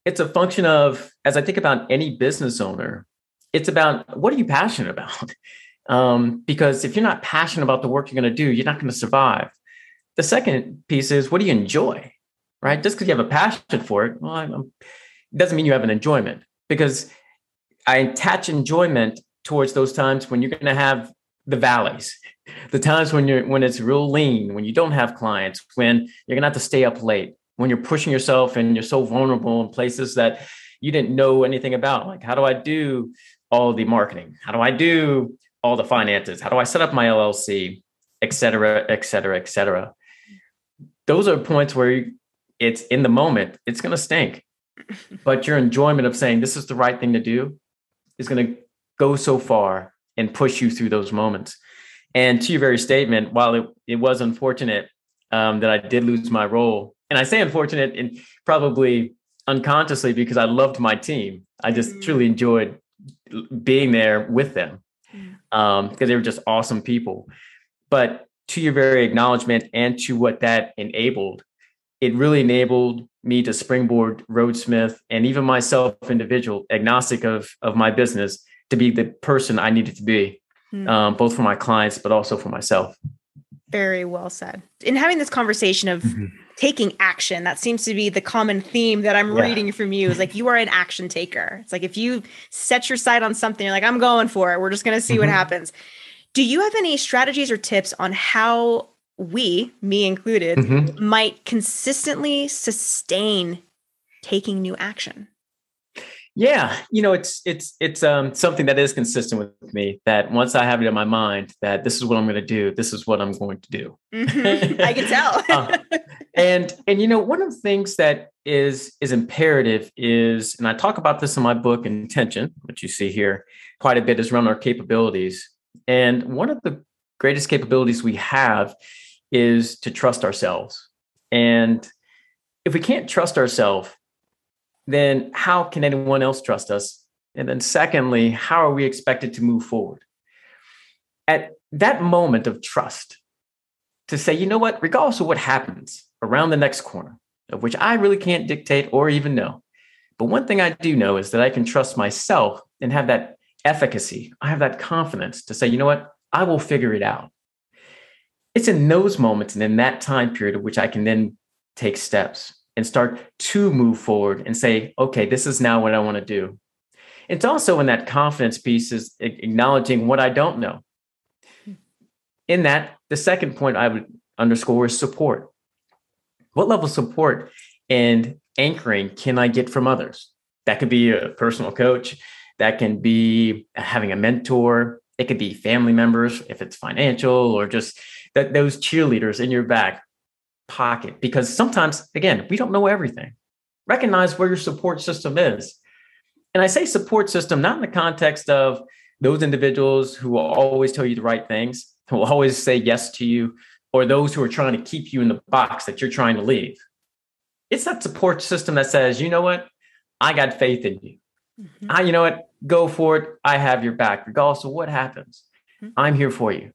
It's 0.06 0.18
a 0.18 0.26
function 0.26 0.64
of 0.64 1.12
as 1.26 1.37
I 1.37 1.42
think 1.42 1.58
about 1.58 1.90
any 1.90 2.16
business 2.16 2.58
owner, 2.58 3.06
it's 3.52 3.68
about 3.68 4.18
what 4.18 4.32
are 4.32 4.37
you 4.37 4.47
passionate 4.47 4.90
about? 4.90 5.35
Um, 5.88 6.42
because 6.47 6.85
if 6.85 6.94
you're 6.94 7.02
not 7.02 7.23
passionate 7.23 7.64
about 7.64 7.80
the 7.80 7.88
work 7.88 8.12
you're 8.12 8.20
going 8.20 8.30
to 8.30 8.37
do, 8.37 8.52
you're 8.52 8.66
not 8.66 8.75
going 8.75 8.90
to 8.90 8.94
survive. 8.94 9.50
The 10.16 10.23
second 10.23 10.85
piece 10.87 11.11
is 11.11 11.30
what 11.30 11.40
do 11.40 11.47
you 11.47 11.52
enjoy? 11.52 12.12
Right? 12.61 12.82
Just 12.82 12.97
because 12.97 13.08
you 13.08 13.16
have 13.16 13.25
a 13.25 13.30
passion 13.30 13.80
for 13.80 14.04
it, 14.04 14.20
well, 14.20 14.32
I'm, 14.32 14.52
it 14.52 15.38
doesn't 15.38 15.56
mean 15.56 15.64
you 15.64 15.73
have 15.73 15.85
an 15.85 15.88
enjoyment. 15.90 16.42
Because 16.68 17.11
I 17.87 17.99
attach 17.99 18.50
enjoyment 18.50 19.20
towards 19.44 19.73
those 19.73 19.94
times 19.94 20.30
when 20.30 20.42
you're 20.42 20.50
going 20.50 20.66
to 20.66 20.75
have 20.75 21.11
the 21.49 21.57
valleys. 21.57 22.17
The 22.71 22.78
times 22.78 23.13
when 23.13 23.26
you're 23.26 23.45
when 23.47 23.63
it's 23.63 23.80
real 23.80 24.11
lean 24.11 24.54
when 24.54 24.65
you 24.65 24.73
don't 24.73 24.93
have 24.93 25.15
clients 25.15 25.65
when 25.75 26.08
you're 26.26 26.37
gonna 26.37 26.47
have 26.47 26.54
to 26.54 26.61
stay 26.61 26.84
up 26.84 27.02
late 27.02 27.34
when 27.56 27.69
you're 27.69 27.82
pushing 27.93 28.13
yourself 28.13 28.56
and 28.56 28.76
you're 28.76 28.82
so 28.82 29.04
vulnerable 29.04 29.63
in 29.63 29.69
places 29.71 30.15
that 30.15 30.47
you 30.80 30.93
didn't 30.93 31.15
know 31.15 31.45
anything 31.45 31.75
about. 31.75 32.06
Like 32.06 32.23
how 32.23 32.34
do 32.34 32.45
i 32.45 32.52
do 32.52 33.13
all 33.50 33.73
the 33.73 33.84
marketing? 33.84 34.37
How 34.45 34.52
do 34.52 34.61
i 34.61 34.71
do 34.71 35.37
all 35.63 35.76
the 35.76 35.84
finances? 35.84 36.41
How 36.41 36.50
do 36.50 36.58
i 36.58 36.65
set 36.65 36.82
up 36.82 36.95
my 36.95 37.06
llc 37.06 37.82
et 38.21 38.32
cetera 38.32 38.84
et 38.89 39.04
cetera 39.04 39.37
et 39.37 39.49
cetera. 39.49 39.95
Those 41.06 41.28
are 41.28 41.39
points 41.39 41.75
where 41.75 42.06
it's 42.58 42.82
in 42.82 43.02
the 43.02 43.08
moment 43.08 43.58
it's 43.67 43.80
going 43.80 43.93
to 43.93 44.04
stink. 44.08 44.45
But 45.25 45.47
your 45.47 45.58
enjoyment 45.58 46.06
of 46.06 46.17
saying 46.17 46.41
this 46.41 46.56
is 46.56 46.67
the 46.67 46.75
right 46.75 46.99
thing 46.99 47.13
to 47.15 47.21
do 47.21 47.58
is 48.19 48.28
going 48.28 48.47
to 48.47 48.56
go 48.99 49.17
so 49.17 49.39
far 49.39 49.93
and 50.19 50.35
push 50.35 50.61
you 50.61 50.71
through 50.71 50.91
those 50.91 51.13
moments. 51.13 51.57
And 52.15 52.43
to 52.43 52.52
your 52.52 52.61
very 52.61 52.78
statement, 52.78 53.33
while 53.33 53.54
it, 53.54 53.67
it 53.87 53.97
was 53.97 54.21
unfortunate 54.21 54.89
um, 55.31 55.61
that 55.61 55.71
I 55.71 55.78
did 55.78 56.04
lose 56.04 56.31
my 56.31 56.45
role, 56.45 56.95
and 57.09 57.19
I 57.19 57.23
say 57.23 57.41
unfortunate 57.41 57.97
and 57.97 58.19
probably 58.45 59.15
unconsciously 59.47 60.13
because 60.13 60.37
I 60.37 60.45
loved 60.45 60.78
my 60.78 60.95
team. 60.95 61.47
I 61.63 61.71
just 61.71 61.91
mm-hmm. 61.91 62.00
truly 62.00 62.26
enjoyed 62.26 62.78
being 63.63 63.93
there 63.93 64.26
with 64.28 64.52
them 64.54 64.83
um, 65.52 65.89
because 65.89 66.09
they 66.09 66.15
were 66.17 66.21
just 66.21 66.41
awesome 66.47 66.83
people. 66.83 67.28
But 67.89 68.26
to 68.49 68.61
your 68.61 68.73
very 68.73 69.04
acknowledgement 69.04 69.65
and 69.73 69.99
to 70.00 70.17
what 70.17 70.41
that 70.41 70.75
enabled, 70.76 71.45
it 72.00 72.15
really 72.15 72.41
enabled 72.41 73.09
me 73.23 73.43
to 73.43 73.52
springboard 73.52 74.25
Rhodesmith 74.28 74.99
and 75.11 75.26
even 75.26 75.45
myself, 75.45 75.95
individual, 76.09 76.65
agnostic 76.71 77.25
of 77.25 77.49
of 77.63 77.76
my 77.76 77.91
business, 77.91 78.45
to 78.71 78.76
be 78.76 78.91
the 78.91 79.04
person 79.04 79.59
I 79.59 79.71
needed 79.71 79.97
to 79.97 80.02
be, 80.02 80.41
mm. 80.73 80.89
um, 80.89 81.15
both 81.15 81.35
for 81.35 81.43
my 81.43 81.54
clients, 81.54 81.99
but 81.99 82.13
also 82.13 82.37
for 82.37 82.49
myself. 82.49 82.97
Very 83.71 84.04
well 84.04 84.31
said. 84.31 84.63
In 84.83 84.97
having 84.97 85.19
this 85.19 85.28
conversation 85.28 85.89
of 85.89 86.02
mm-hmm. 86.02 86.26
taking 86.57 86.95
action, 87.00 87.45
that 87.45 87.59
seems 87.59 87.85
to 87.85 87.95
be 87.95 88.09
the 88.09 88.21
common 88.21 88.63
theme 88.63 89.02
that 89.02 89.15
I'm 89.15 89.37
yeah. 89.37 89.43
reading 89.43 89.73
from 89.73 89.93
you 89.93 90.11
is 90.11 90.19
like 90.19 90.35
you 90.35 90.47
are 90.49 90.57
an 90.57 90.69
action 90.69 91.09
taker. 91.09 91.61
It's 91.63 91.73
like 91.73 91.83
if 91.83 91.97
you 91.97 92.23
set 92.50 92.89
your 92.89 92.97
sight 92.97 93.23
on 93.23 93.35
something, 93.35 93.67
you're 93.67 93.75
like, 93.75 93.85
I'm 93.85 93.99
going 93.99 94.28
for 94.28 94.52
it. 94.52 94.61
We're 94.61 94.71
just 94.71 94.85
going 94.85 94.97
to 94.97 95.02
see 95.02 95.15
mm-hmm. 95.15 95.21
what 95.21 95.28
happens. 95.28 95.73
Do 96.33 96.43
you 96.43 96.61
have 96.63 96.75
any 96.76 96.97
strategies 96.97 97.50
or 97.50 97.59
tips 97.59 97.93
on 97.99 98.13
how 98.13 98.89
we, 99.19 99.73
me 99.83 100.07
included, 100.07 100.59
mm-hmm. 100.59 101.04
might 101.04 101.45
consistently 101.45 102.49
sustain 102.49 103.63
taking 104.23 104.63
new 104.63 104.76
action? 104.76 105.28
Yeah, 106.39 106.77
you 106.93 107.03
know, 107.03 107.15
it's 107.15 107.43
it's 107.45 107.75
it's 107.81 108.05
um, 108.05 108.33
something 108.33 108.67
that 108.67 108.79
is 108.79 108.93
consistent 108.93 109.41
with 109.41 109.75
me. 109.75 110.01
That 110.07 110.31
once 110.31 110.55
I 110.55 110.63
have 110.63 110.81
it 110.81 110.87
in 110.87 110.95
my 110.95 111.05
mind 111.05 111.53
that 111.63 111.83
this 111.83 111.97
is 111.97 112.05
what 112.05 112.17
I'm 112.17 112.27
going 112.27 112.37
to 112.37 112.41
do, 112.41 112.73
this 112.73 112.93
is 112.93 113.09
what 113.09 113.21
I'm 113.21 113.33
going 113.33 113.59
to 113.59 113.71
do. 113.73 113.99
Mm-hmm. 114.15 114.81
I 114.81 114.93
can 114.93 115.09
tell. 115.09 115.43
uh, 115.49 115.79
and 116.35 116.73
and 116.87 117.01
you 117.01 117.09
know, 117.09 117.19
one 117.19 117.43
of 117.43 117.51
the 117.51 117.61
things 117.61 117.97
that 117.97 118.29
is 118.45 118.95
is 119.01 119.11
imperative 119.11 119.91
is, 119.97 120.55
and 120.61 120.69
I 120.69 120.75
talk 120.75 120.97
about 120.97 121.19
this 121.19 121.37
in 121.37 121.43
my 121.43 121.55
book 121.55 121.85
Intention, 121.85 122.55
which 122.63 122.85
you 122.85 122.89
see 122.89 123.11
here 123.11 123.45
quite 123.81 123.99
a 123.99 124.01
bit, 124.01 124.21
is 124.21 124.31
around 124.31 124.47
our 124.47 124.55
capabilities. 124.55 125.51
And 125.89 126.23
one 126.23 126.51
of 126.51 126.63
the 126.63 126.85
greatest 127.19 127.49
capabilities 127.49 128.05
we 128.05 128.15
have 128.15 128.77
is 129.33 129.77
to 129.81 129.91
trust 129.91 130.25
ourselves. 130.25 130.89
And 131.33 131.85
if 132.65 132.75
we 132.75 132.81
can't 132.81 133.09
trust 133.09 133.37
ourselves 133.39 133.91
then 134.89 135.31
how 135.35 135.65
can 135.65 135.85
anyone 135.85 136.23
else 136.23 136.41
trust 136.41 136.71
us? 136.71 137.05
And 137.35 137.47
then, 137.49 137.61
secondly, 137.61 138.31
how 138.31 138.67
are 138.67 138.73
we 138.73 138.85
expected 138.85 139.35
to 139.35 139.45
move 139.45 139.63
forward? 139.63 140.01
At 141.29 141.51
that 141.73 142.03
moment 142.03 142.47
of 142.47 142.63
trust, 142.63 143.19
to 144.09 144.17
say, 144.17 144.33
you 144.33 144.47
know 144.47 144.57
what, 144.57 144.83
regardless 144.83 145.21
of 145.21 145.27
what 145.27 145.37
happens 145.37 146.05
around 146.23 146.51
the 146.51 146.57
next 146.57 146.81
corner, 146.81 147.19
of 147.53 147.63
which 147.63 147.77
I 147.77 147.95
really 147.95 148.17
can't 148.17 148.49
dictate 148.49 148.89
or 148.91 149.11
even 149.11 149.35
know. 149.35 149.63
But 150.19 150.25
one 150.25 150.47
thing 150.47 150.63
I 150.63 150.71
do 150.71 150.97
know 150.97 151.19
is 151.19 151.33
that 151.33 151.43
I 151.43 151.51
can 151.51 151.67
trust 151.67 151.99
myself 151.99 152.63
and 152.81 152.91
have 152.91 153.09
that 153.09 153.37
efficacy. 153.67 154.33
I 154.41 154.49
have 154.49 154.61
that 154.61 154.79
confidence 154.79 155.45
to 155.45 155.55
say, 155.55 155.67
you 155.67 155.77
know 155.77 155.85
what, 155.85 156.11
I 156.33 156.45
will 156.45 156.59
figure 156.59 156.95
it 156.95 157.03
out. 157.03 157.31
It's 158.55 158.69
in 158.69 158.89
those 158.89 159.19
moments 159.19 159.55
and 159.55 159.63
in 159.63 159.77
that 159.77 160.01
time 160.01 160.35
period 160.35 160.57
of 160.57 160.63
which 160.63 160.79
I 160.79 160.89
can 160.89 161.05
then 161.05 161.37
take 161.77 161.99
steps 161.99 162.55
and 162.78 162.86
start 162.86 163.19
to 163.41 163.73
move 163.73 163.99
forward 163.99 164.45
and 164.47 164.56
say, 164.56 164.95
okay, 164.97 165.26
this 165.26 165.49
is 165.49 165.60
now 165.60 165.82
what 165.82 165.95
I 165.95 165.99
want 165.99 166.17
to 166.17 166.25
do. 166.25 166.60
It's 167.28 167.45
also 167.45 167.80
in 167.80 167.86
that 167.86 168.06
confidence 168.06 168.56
piece 168.56 168.93
is 168.93 169.17
acknowledging 169.19 170.06
what 170.06 170.21
I 170.21 170.28
don't 170.28 170.60
know. 170.60 170.84
Hmm. 171.64 171.73
In 172.47 172.62
that, 172.62 172.97
the 173.10 173.17
second 173.17 173.56
point 173.56 173.76
I 173.76 173.88
would 173.88 174.06
underscore 174.38 174.86
is 174.86 174.97
support. 174.97 175.49
What 176.52 176.69
level 176.69 176.84
of 176.84 176.93
support 176.93 177.50
and 177.91 178.36
anchoring 178.56 179.10
can 179.10 179.41
I 179.41 179.49
get 179.49 179.69
from 179.69 179.88
others? 179.88 180.30
That 180.67 180.78
could 180.78 180.88
be 180.88 181.10
a 181.10 181.30
personal 181.30 181.73
coach, 181.73 182.17
that 182.60 182.78
can 182.78 183.00
be 183.00 183.67
having 183.75 184.12
a 184.12 184.17
mentor, 184.17 185.00
it 185.19 185.26
could 185.26 185.38
be 185.38 185.52
family 185.52 185.93
members 185.93 186.43
if 186.49 186.62
it's 186.62 186.76
financial 186.76 187.34
or 187.56 187.67
just 187.67 187.99
that 188.36 188.52
those 188.52 188.76
cheerleaders 188.76 189.41
in 189.41 189.50
your 189.50 189.64
back 189.64 190.04
pocket 190.69 191.21
because 191.21 191.54
sometimes, 191.54 192.09
again, 192.15 192.47
we 192.49 192.57
don't 192.57 192.71
know 192.71 192.87
everything. 192.87 193.33
Recognize 193.87 194.39
where 194.39 194.49
your 194.49 194.57
support 194.57 195.00
system 195.00 195.39
is. 195.39 195.75
And 196.54 196.63
I 196.63 196.67
say 196.67 196.85
support 196.85 197.31
system, 197.31 197.61
not 197.61 197.76
in 197.76 197.81
the 197.81 197.89
context 197.89 198.49
of 198.49 198.83
those 199.21 199.43
individuals 199.43 200.15
who 200.15 200.31
will 200.31 200.41
always 200.41 200.93
tell 200.93 201.04
you 201.04 201.15
the 201.15 201.23
right 201.23 201.47
things, 201.47 201.95
who 202.09 202.17
will 202.17 202.25
always 202.25 202.63
say 202.63 202.76
yes 202.76 203.11
to 203.13 203.26
you, 203.26 203.57
or 203.93 204.04
those 204.04 204.35
who 204.35 204.43
are 204.43 204.49
trying 204.49 204.76
to 204.76 204.83
keep 204.83 205.13
you 205.13 205.21
in 205.21 205.28
the 205.28 205.41
box 205.49 205.87
that 205.87 206.00
you're 206.00 206.11
trying 206.11 206.37
to 206.37 206.43
leave. 206.43 206.76
It's 207.71 207.85
that 207.85 208.02
support 208.02 208.43
system 208.43 208.75
that 208.76 208.87
says, 208.87 209.21
you 209.21 209.28
know 209.28 209.43
what? 209.43 209.69
I 210.21 210.33
got 210.33 210.59
faith 210.59 210.85
in 210.85 211.00
you. 211.02 211.19
Mm-hmm. 211.61 211.91
I, 211.91 212.02
you 212.02 212.13
know 212.13 212.23
what? 212.23 212.50
Go 212.67 212.89
for 212.89 213.17
it. 213.17 213.28
I 213.45 213.59
have 213.59 213.85
your 213.85 213.95
back, 213.95 214.26
regardless 214.26 214.65
of 214.65 214.73
what 214.73 214.89
happens. 214.89 215.45
Mm-hmm. 215.83 215.93
I'm 215.97 216.15
here 216.15 216.31
for 216.31 216.52
you. 216.52 216.73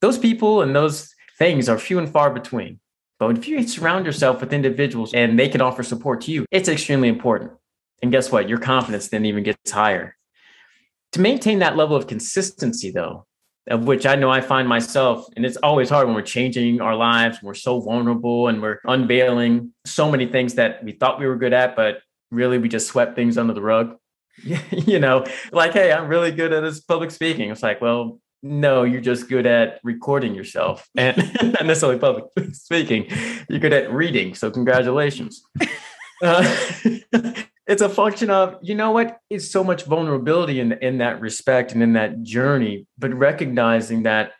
Those 0.00 0.18
people 0.18 0.62
and 0.62 0.74
those 0.74 1.14
things 1.38 1.68
are 1.68 1.78
few 1.78 1.98
and 1.98 2.10
far 2.10 2.30
between. 2.30 2.80
But 3.20 3.36
if 3.36 3.46
you 3.46 3.62
surround 3.68 4.06
yourself 4.06 4.40
with 4.40 4.54
individuals 4.54 5.12
and 5.12 5.38
they 5.38 5.48
can 5.48 5.60
offer 5.60 5.82
support 5.82 6.22
to 6.22 6.32
you, 6.32 6.46
it's 6.50 6.70
extremely 6.70 7.08
important. 7.08 7.52
And 8.02 8.10
guess 8.10 8.32
what? 8.32 8.48
Your 8.48 8.58
confidence 8.58 9.08
then 9.08 9.26
even 9.26 9.44
gets 9.44 9.70
higher. 9.70 10.16
To 11.12 11.20
maintain 11.20 11.58
that 11.58 11.76
level 11.76 11.96
of 11.96 12.06
consistency, 12.06 12.90
though, 12.90 13.26
of 13.68 13.84
which 13.84 14.06
I 14.06 14.14
know 14.14 14.30
I 14.30 14.40
find 14.40 14.66
myself, 14.66 15.26
and 15.36 15.44
it's 15.44 15.58
always 15.58 15.90
hard 15.90 16.06
when 16.06 16.16
we're 16.16 16.22
changing 16.22 16.80
our 16.80 16.96
lives, 16.96 17.42
we're 17.42 17.52
so 17.52 17.80
vulnerable 17.80 18.48
and 18.48 18.62
we're 18.62 18.78
unveiling 18.84 19.74
so 19.84 20.10
many 20.10 20.24
things 20.24 20.54
that 20.54 20.82
we 20.82 20.92
thought 20.92 21.20
we 21.20 21.26
were 21.26 21.36
good 21.36 21.52
at, 21.52 21.76
but 21.76 21.98
really 22.30 22.56
we 22.56 22.70
just 22.70 22.86
swept 22.86 23.16
things 23.16 23.36
under 23.36 23.52
the 23.52 23.60
rug. 23.60 23.96
you 24.70 24.98
know, 24.98 25.26
like, 25.52 25.74
hey, 25.74 25.92
I'm 25.92 26.08
really 26.08 26.32
good 26.32 26.54
at 26.54 26.62
this 26.62 26.80
public 26.80 27.10
speaking. 27.10 27.50
It's 27.50 27.62
like, 27.62 27.82
well, 27.82 28.18
no, 28.42 28.84
you're 28.84 29.00
just 29.00 29.28
good 29.28 29.46
at 29.46 29.80
recording 29.82 30.34
yourself 30.34 30.88
and 30.96 31.16
not 31.42 31.66
necessarily 31.66 31.98
public 31.98 32.24
speaking. 32.52 33.06
You're 33.48 33.60
good 33.60 33.72
at 33.72 33.92
reading. 33.92 34.34
So, 34.34 34.50
congratulations. 34.50 35.42
Uh, 36.22 36.44
it's 37.66 37.80
a 37.80 37.88
function 37.88 38.28
of, 38.28 38.58
you 38.60 38.74
know 38.74 38.90
what, 38.90 39.20
is 39.30 39.50
so 39.50 39.64
much 39.64 39.84
vulnerability 39.84 40.60
in, 40.60 40.72
in 40.82 40.98
that 40.98 41.18
respect 41.18 41.72
and 41.72 41.82
in 41.82 41.94
that 41.94 42.22
journey, 42.22 42.86
but 42.98 43.14
recognizing 43.14 44.02
that 44.02 44.32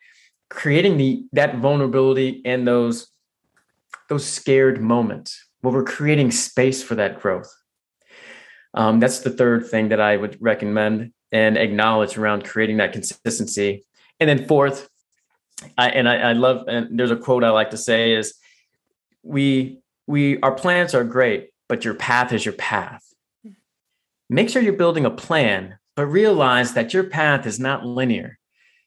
creating 0.51 0.99
the 0.99 1.25
that 1.33 1.57
vulnerability 1.57 2.43
and 2.45 2.69
those 2.69 3.09
those 4.11 4.27
scared 4.27 4.83
moments 4.83 5.47
where 5.61 5.73
we're 5.73 5.85
creating 5.85 6.31
space 6.31 6.83
for 6.83 6.97
that 6.97 7.21
growth. 7.21 7.51
Um, 8.75 9.01
that's 9.01 9.21
the 9.21 9.31
third 9.31 9.67
thing 9.67 9.89
that 9.89 10.01
I 10.01 10.17
would 10.17 10.37
recommend 10.41 11.13
and 11.33 11.57
acknowledge 11.57 12.19
around 12.19 12.45
creating 12.45 12.79
that 12.79 12.93
consistency 12.93 13.87
and 14.21 14.29
then 14.29 14.47
fourth, 14.47 14.89
I, 15.77 15.91
and 15.91 16.09
I, 16.09 16.17
I 16.17 16.33
love, 16.35 16.69
and 16.69 16.99
there's 16.99 17.11
a 17.11 17.17
quote 17.17 17.43
I 17.43 17.51
like 17.51 17.71
to 17.71 17.77
say 17.77 18.15
is, 18.15 18.35
we 19.23 19.81
we 20.07 20.41
our 20.41 20.55
plans 20.55 20.95
are 20.95 21.05
great, 21.05 21.51
but 21.69 21.85
your 21.85 21.95
path 21.95 22.33
is 22.33 22.45
your 22.45 22.55
path. 22.55 23.03
Make 24.29 24.49
sure 24.49 24.63
you're 24.63 24.73
building 24.75 25.05
a 25.05 25.11
plan, 25.11 25.79
but 25.97 26.07
realize 26.07 26.75
that 26.75 26.95
your 26.95 27.05
path 27.05 27.47
is 27.47 27.59
not 27.59 27.85
linear. 27.85 28.39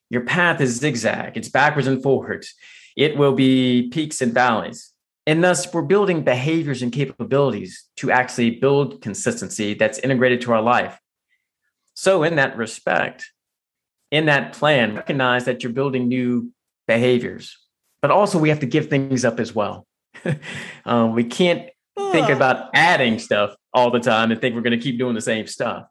Your 0.09 0.21
path 0.21 0.61
is 0.61 0.79
zigzag. 0.79 1.37
It's 1.37 1.49
backwards 1.49 1.87
and 1.87 2.01
forwards. 2.01 2.53
It 2.95 3.17
will 3.17 3.33
be 3.33 3.89
peaks 3.89 4.21
and 4.21 4.33
valleys. 4.33 4.91
And 5.25 5.43
thus, 5.43 5.73
we're 5.73 5.81
building 5.81 6.23
behaviors 6.23 6.81
and 6.81 6.91
capabilities 6.91 7.87
to 7.97 8.11
actually 8.11 8.51
build 8.51 9.01
consistency 9.01 9.73
that's 9.73 9.99
integrated 9.99 10.41
to 10.41 10.53
our 10.53 10.61
life. 10.61 10.99
So, 11.93 12.23
in 12.23 12.35
that 12.35 12.57
respect, 12.57 13.31
in 14.13 14.27
that 14.27 14.53
plan, 14.53 14.95
recognize 14.95 15.45
that 15.45 15.63
you're 15.63 15.73
building 15.73 16.07
new 16.07 16.51
behaviors, 16.87 17.57
but 17.99 18.11
also 18.11 18.37
we 18.37 18.49
have 18.49 18.59
to 18.59 18.67
give 18.67 18.87
things 18.87 19.25
up 19.25 19.39
as 19.39 19.55
well. 19.55 19.87
um, 20.85 21.13
we 21.13 21.23
can't 21.23 21.67
think 22.11 22.29
about 22.29 22.69
adding 22.75 23.17
stuff 23.17 23.55
all 23.73 23.89
the 23.89 23.99
time 23.99 24.31
and 24.31 24.39
think 24.39 24.53
we're 24.53 24.61
going 24.61 24.79
to 24.79 24.83
keep 24.83 24.99
doing 24.99 25.15
the 25.15 25.21
same 25.21 25.47
stuff. 25.47 25.87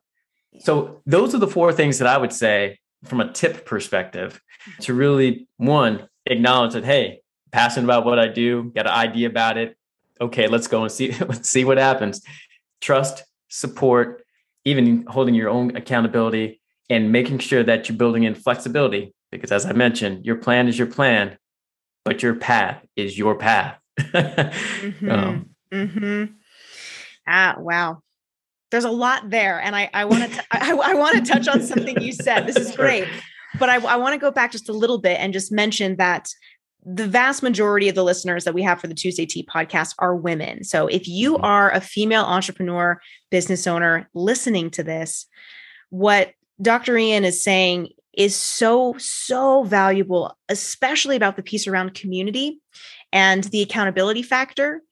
So, 0.61 1.03
those 1.05 1.35
are 1.35 1.39
the 1.39 1.49
four 1.49 1.73
things 1.73 1.99
that 1.99 2.07
I 2.07 2.17
would 2.17 2.33
say 2.33 2.79
from 3.05 3.21
a 3.21 3.33
tip 3.33 3.67
perspective 3.67 4.41
to 4.83 4.95
really 4.95 5.49
one, 5.57 6.09
acknowledge 6.27 6.75
that, 6.75 6.85
hey, 6.85 7.23
passionate 7.51 7.87
about 7.87 8.05
what 8.05 8.21
I 8.21 8.29
do, 8.29 8.71
got 8.73 8.87
an 8.87 8.93
idea 8.93 9.29
about 9.29 9.59
it. 9.59 9.77
Okay, 10.21 10.47
let's 10.47 10.69
go 10.69 10.83
and 10.83 10.93
see, 10.93 11.13
let's 11.27 11.49
see 11.49 11.65
what 11.65 11.79
happens. 11.79 12.23
Trust, 12.81 13.25
support, 13.49 14.23
even 14.65 15.07
holding 15.09 15.35
your 15.35 15.49
own 15.49 15.75
accountability 15.75 16.61
and 16.93 17.11
making 17.11 17.39
sure 17.39 17.63
that 17.65 17.89
you're 17.89 17.97
building 17.97 18.25
in 18.25 18.35
flexibility 18.35 19.15
because 19.31 19.51
as 19.51 19.65
i 19.65 19.73
mentioned 19.73 20.25
your 20.25 20.37
plan 20.37 20.69
is 20.69 20.79
your 20.79 20.87
plan 20.87 21.37
but 22.05 22.23
your 22.23 22.35
path 22.35 22.85
is 22.97 23.17
your 23.17 23.37
path 23.37 23.79
mm-hmm. 23.99 25.11
Um, 25.11 25.51
mm-hmm. 25.73 26.25
ah 27.27 27.57
wow 27.59 28.03
there's 28.71 28.85
a 28.85 28.91
lot 28.91 29.31
there 29.31 29.61
and 29.61 29.75
i 29.75 29.89
i 29.95 30.05
want 30.05 30.31
to 30.31 30.45
I, 30.51 30.73
I 30.73 30.95
want 30.95 31.25
to 31.25 31.33
touch 31.33 31.49
on 31.49 31.63
something 31.63 32.01
you 32.01 32.13
said 32.13 32.47
this 32.47 32.57
is 32.57 32.77
great 32.77 33.09
but 33.59 33.69
i, 33.69 33.77
I 33.77 33.97
want 33.97 34.13
to 34.13 34.19
go 34.19 34.31
back 34.31 34.53
just 34.53 34.69
a 34.69 34.73
little 34.73 34.99
bit 34.99 35.19
and 35.19 35.33
just 35.33 35.51
mention 35.51 35.97
that 35.97 36.29
the 36.85 37.07
vast 37.07 37.43
majority 37.43 37.89
of 37.89 37.95
the 37.95 38.05
listeners 38.05 38.45
that 38.45 38.55
we 38.55 38.63
have 38.63 38.81
for 38.81 38.89
the 38.89 38.95
Tuesday 38.95 39.25
Tea 39.25 39.47
podcast 39.47 39.95
are 40.01 40.17
women. 40.17 40.65
So 40.65 40.89
if 40.89 41.07
you 41.07 41.35
mm-hmm. 41.35 41.45
are 41.45 41.71
a 41.71 41.81
female 41.81 42.25
entrepreneur, 42.25 43.01
business 43.31 43.69
owner 43.69 44.09
listening 44.15 44.69
to 44.71 44.83
this, 44.83 45.27
what 45.91 46.33
Dr. 46.61 46.97
Ian 46.97 47.25
is 47.25 47.43
saying 47.43 47.89
is 48.13 48.37
so, 48.37 48.95
so 48.99 49.65
valuable, 49.65 50.37
especially 50.49 51.17
about 51.17 51.37
the 51.37 51.43
piece 51.43 51.67
around 51.67 51.95
community 51.95 52.61
and 53.13 53.45
the 53.45 53.63
accountability 53.63 54.23
factor. 54.23 54.83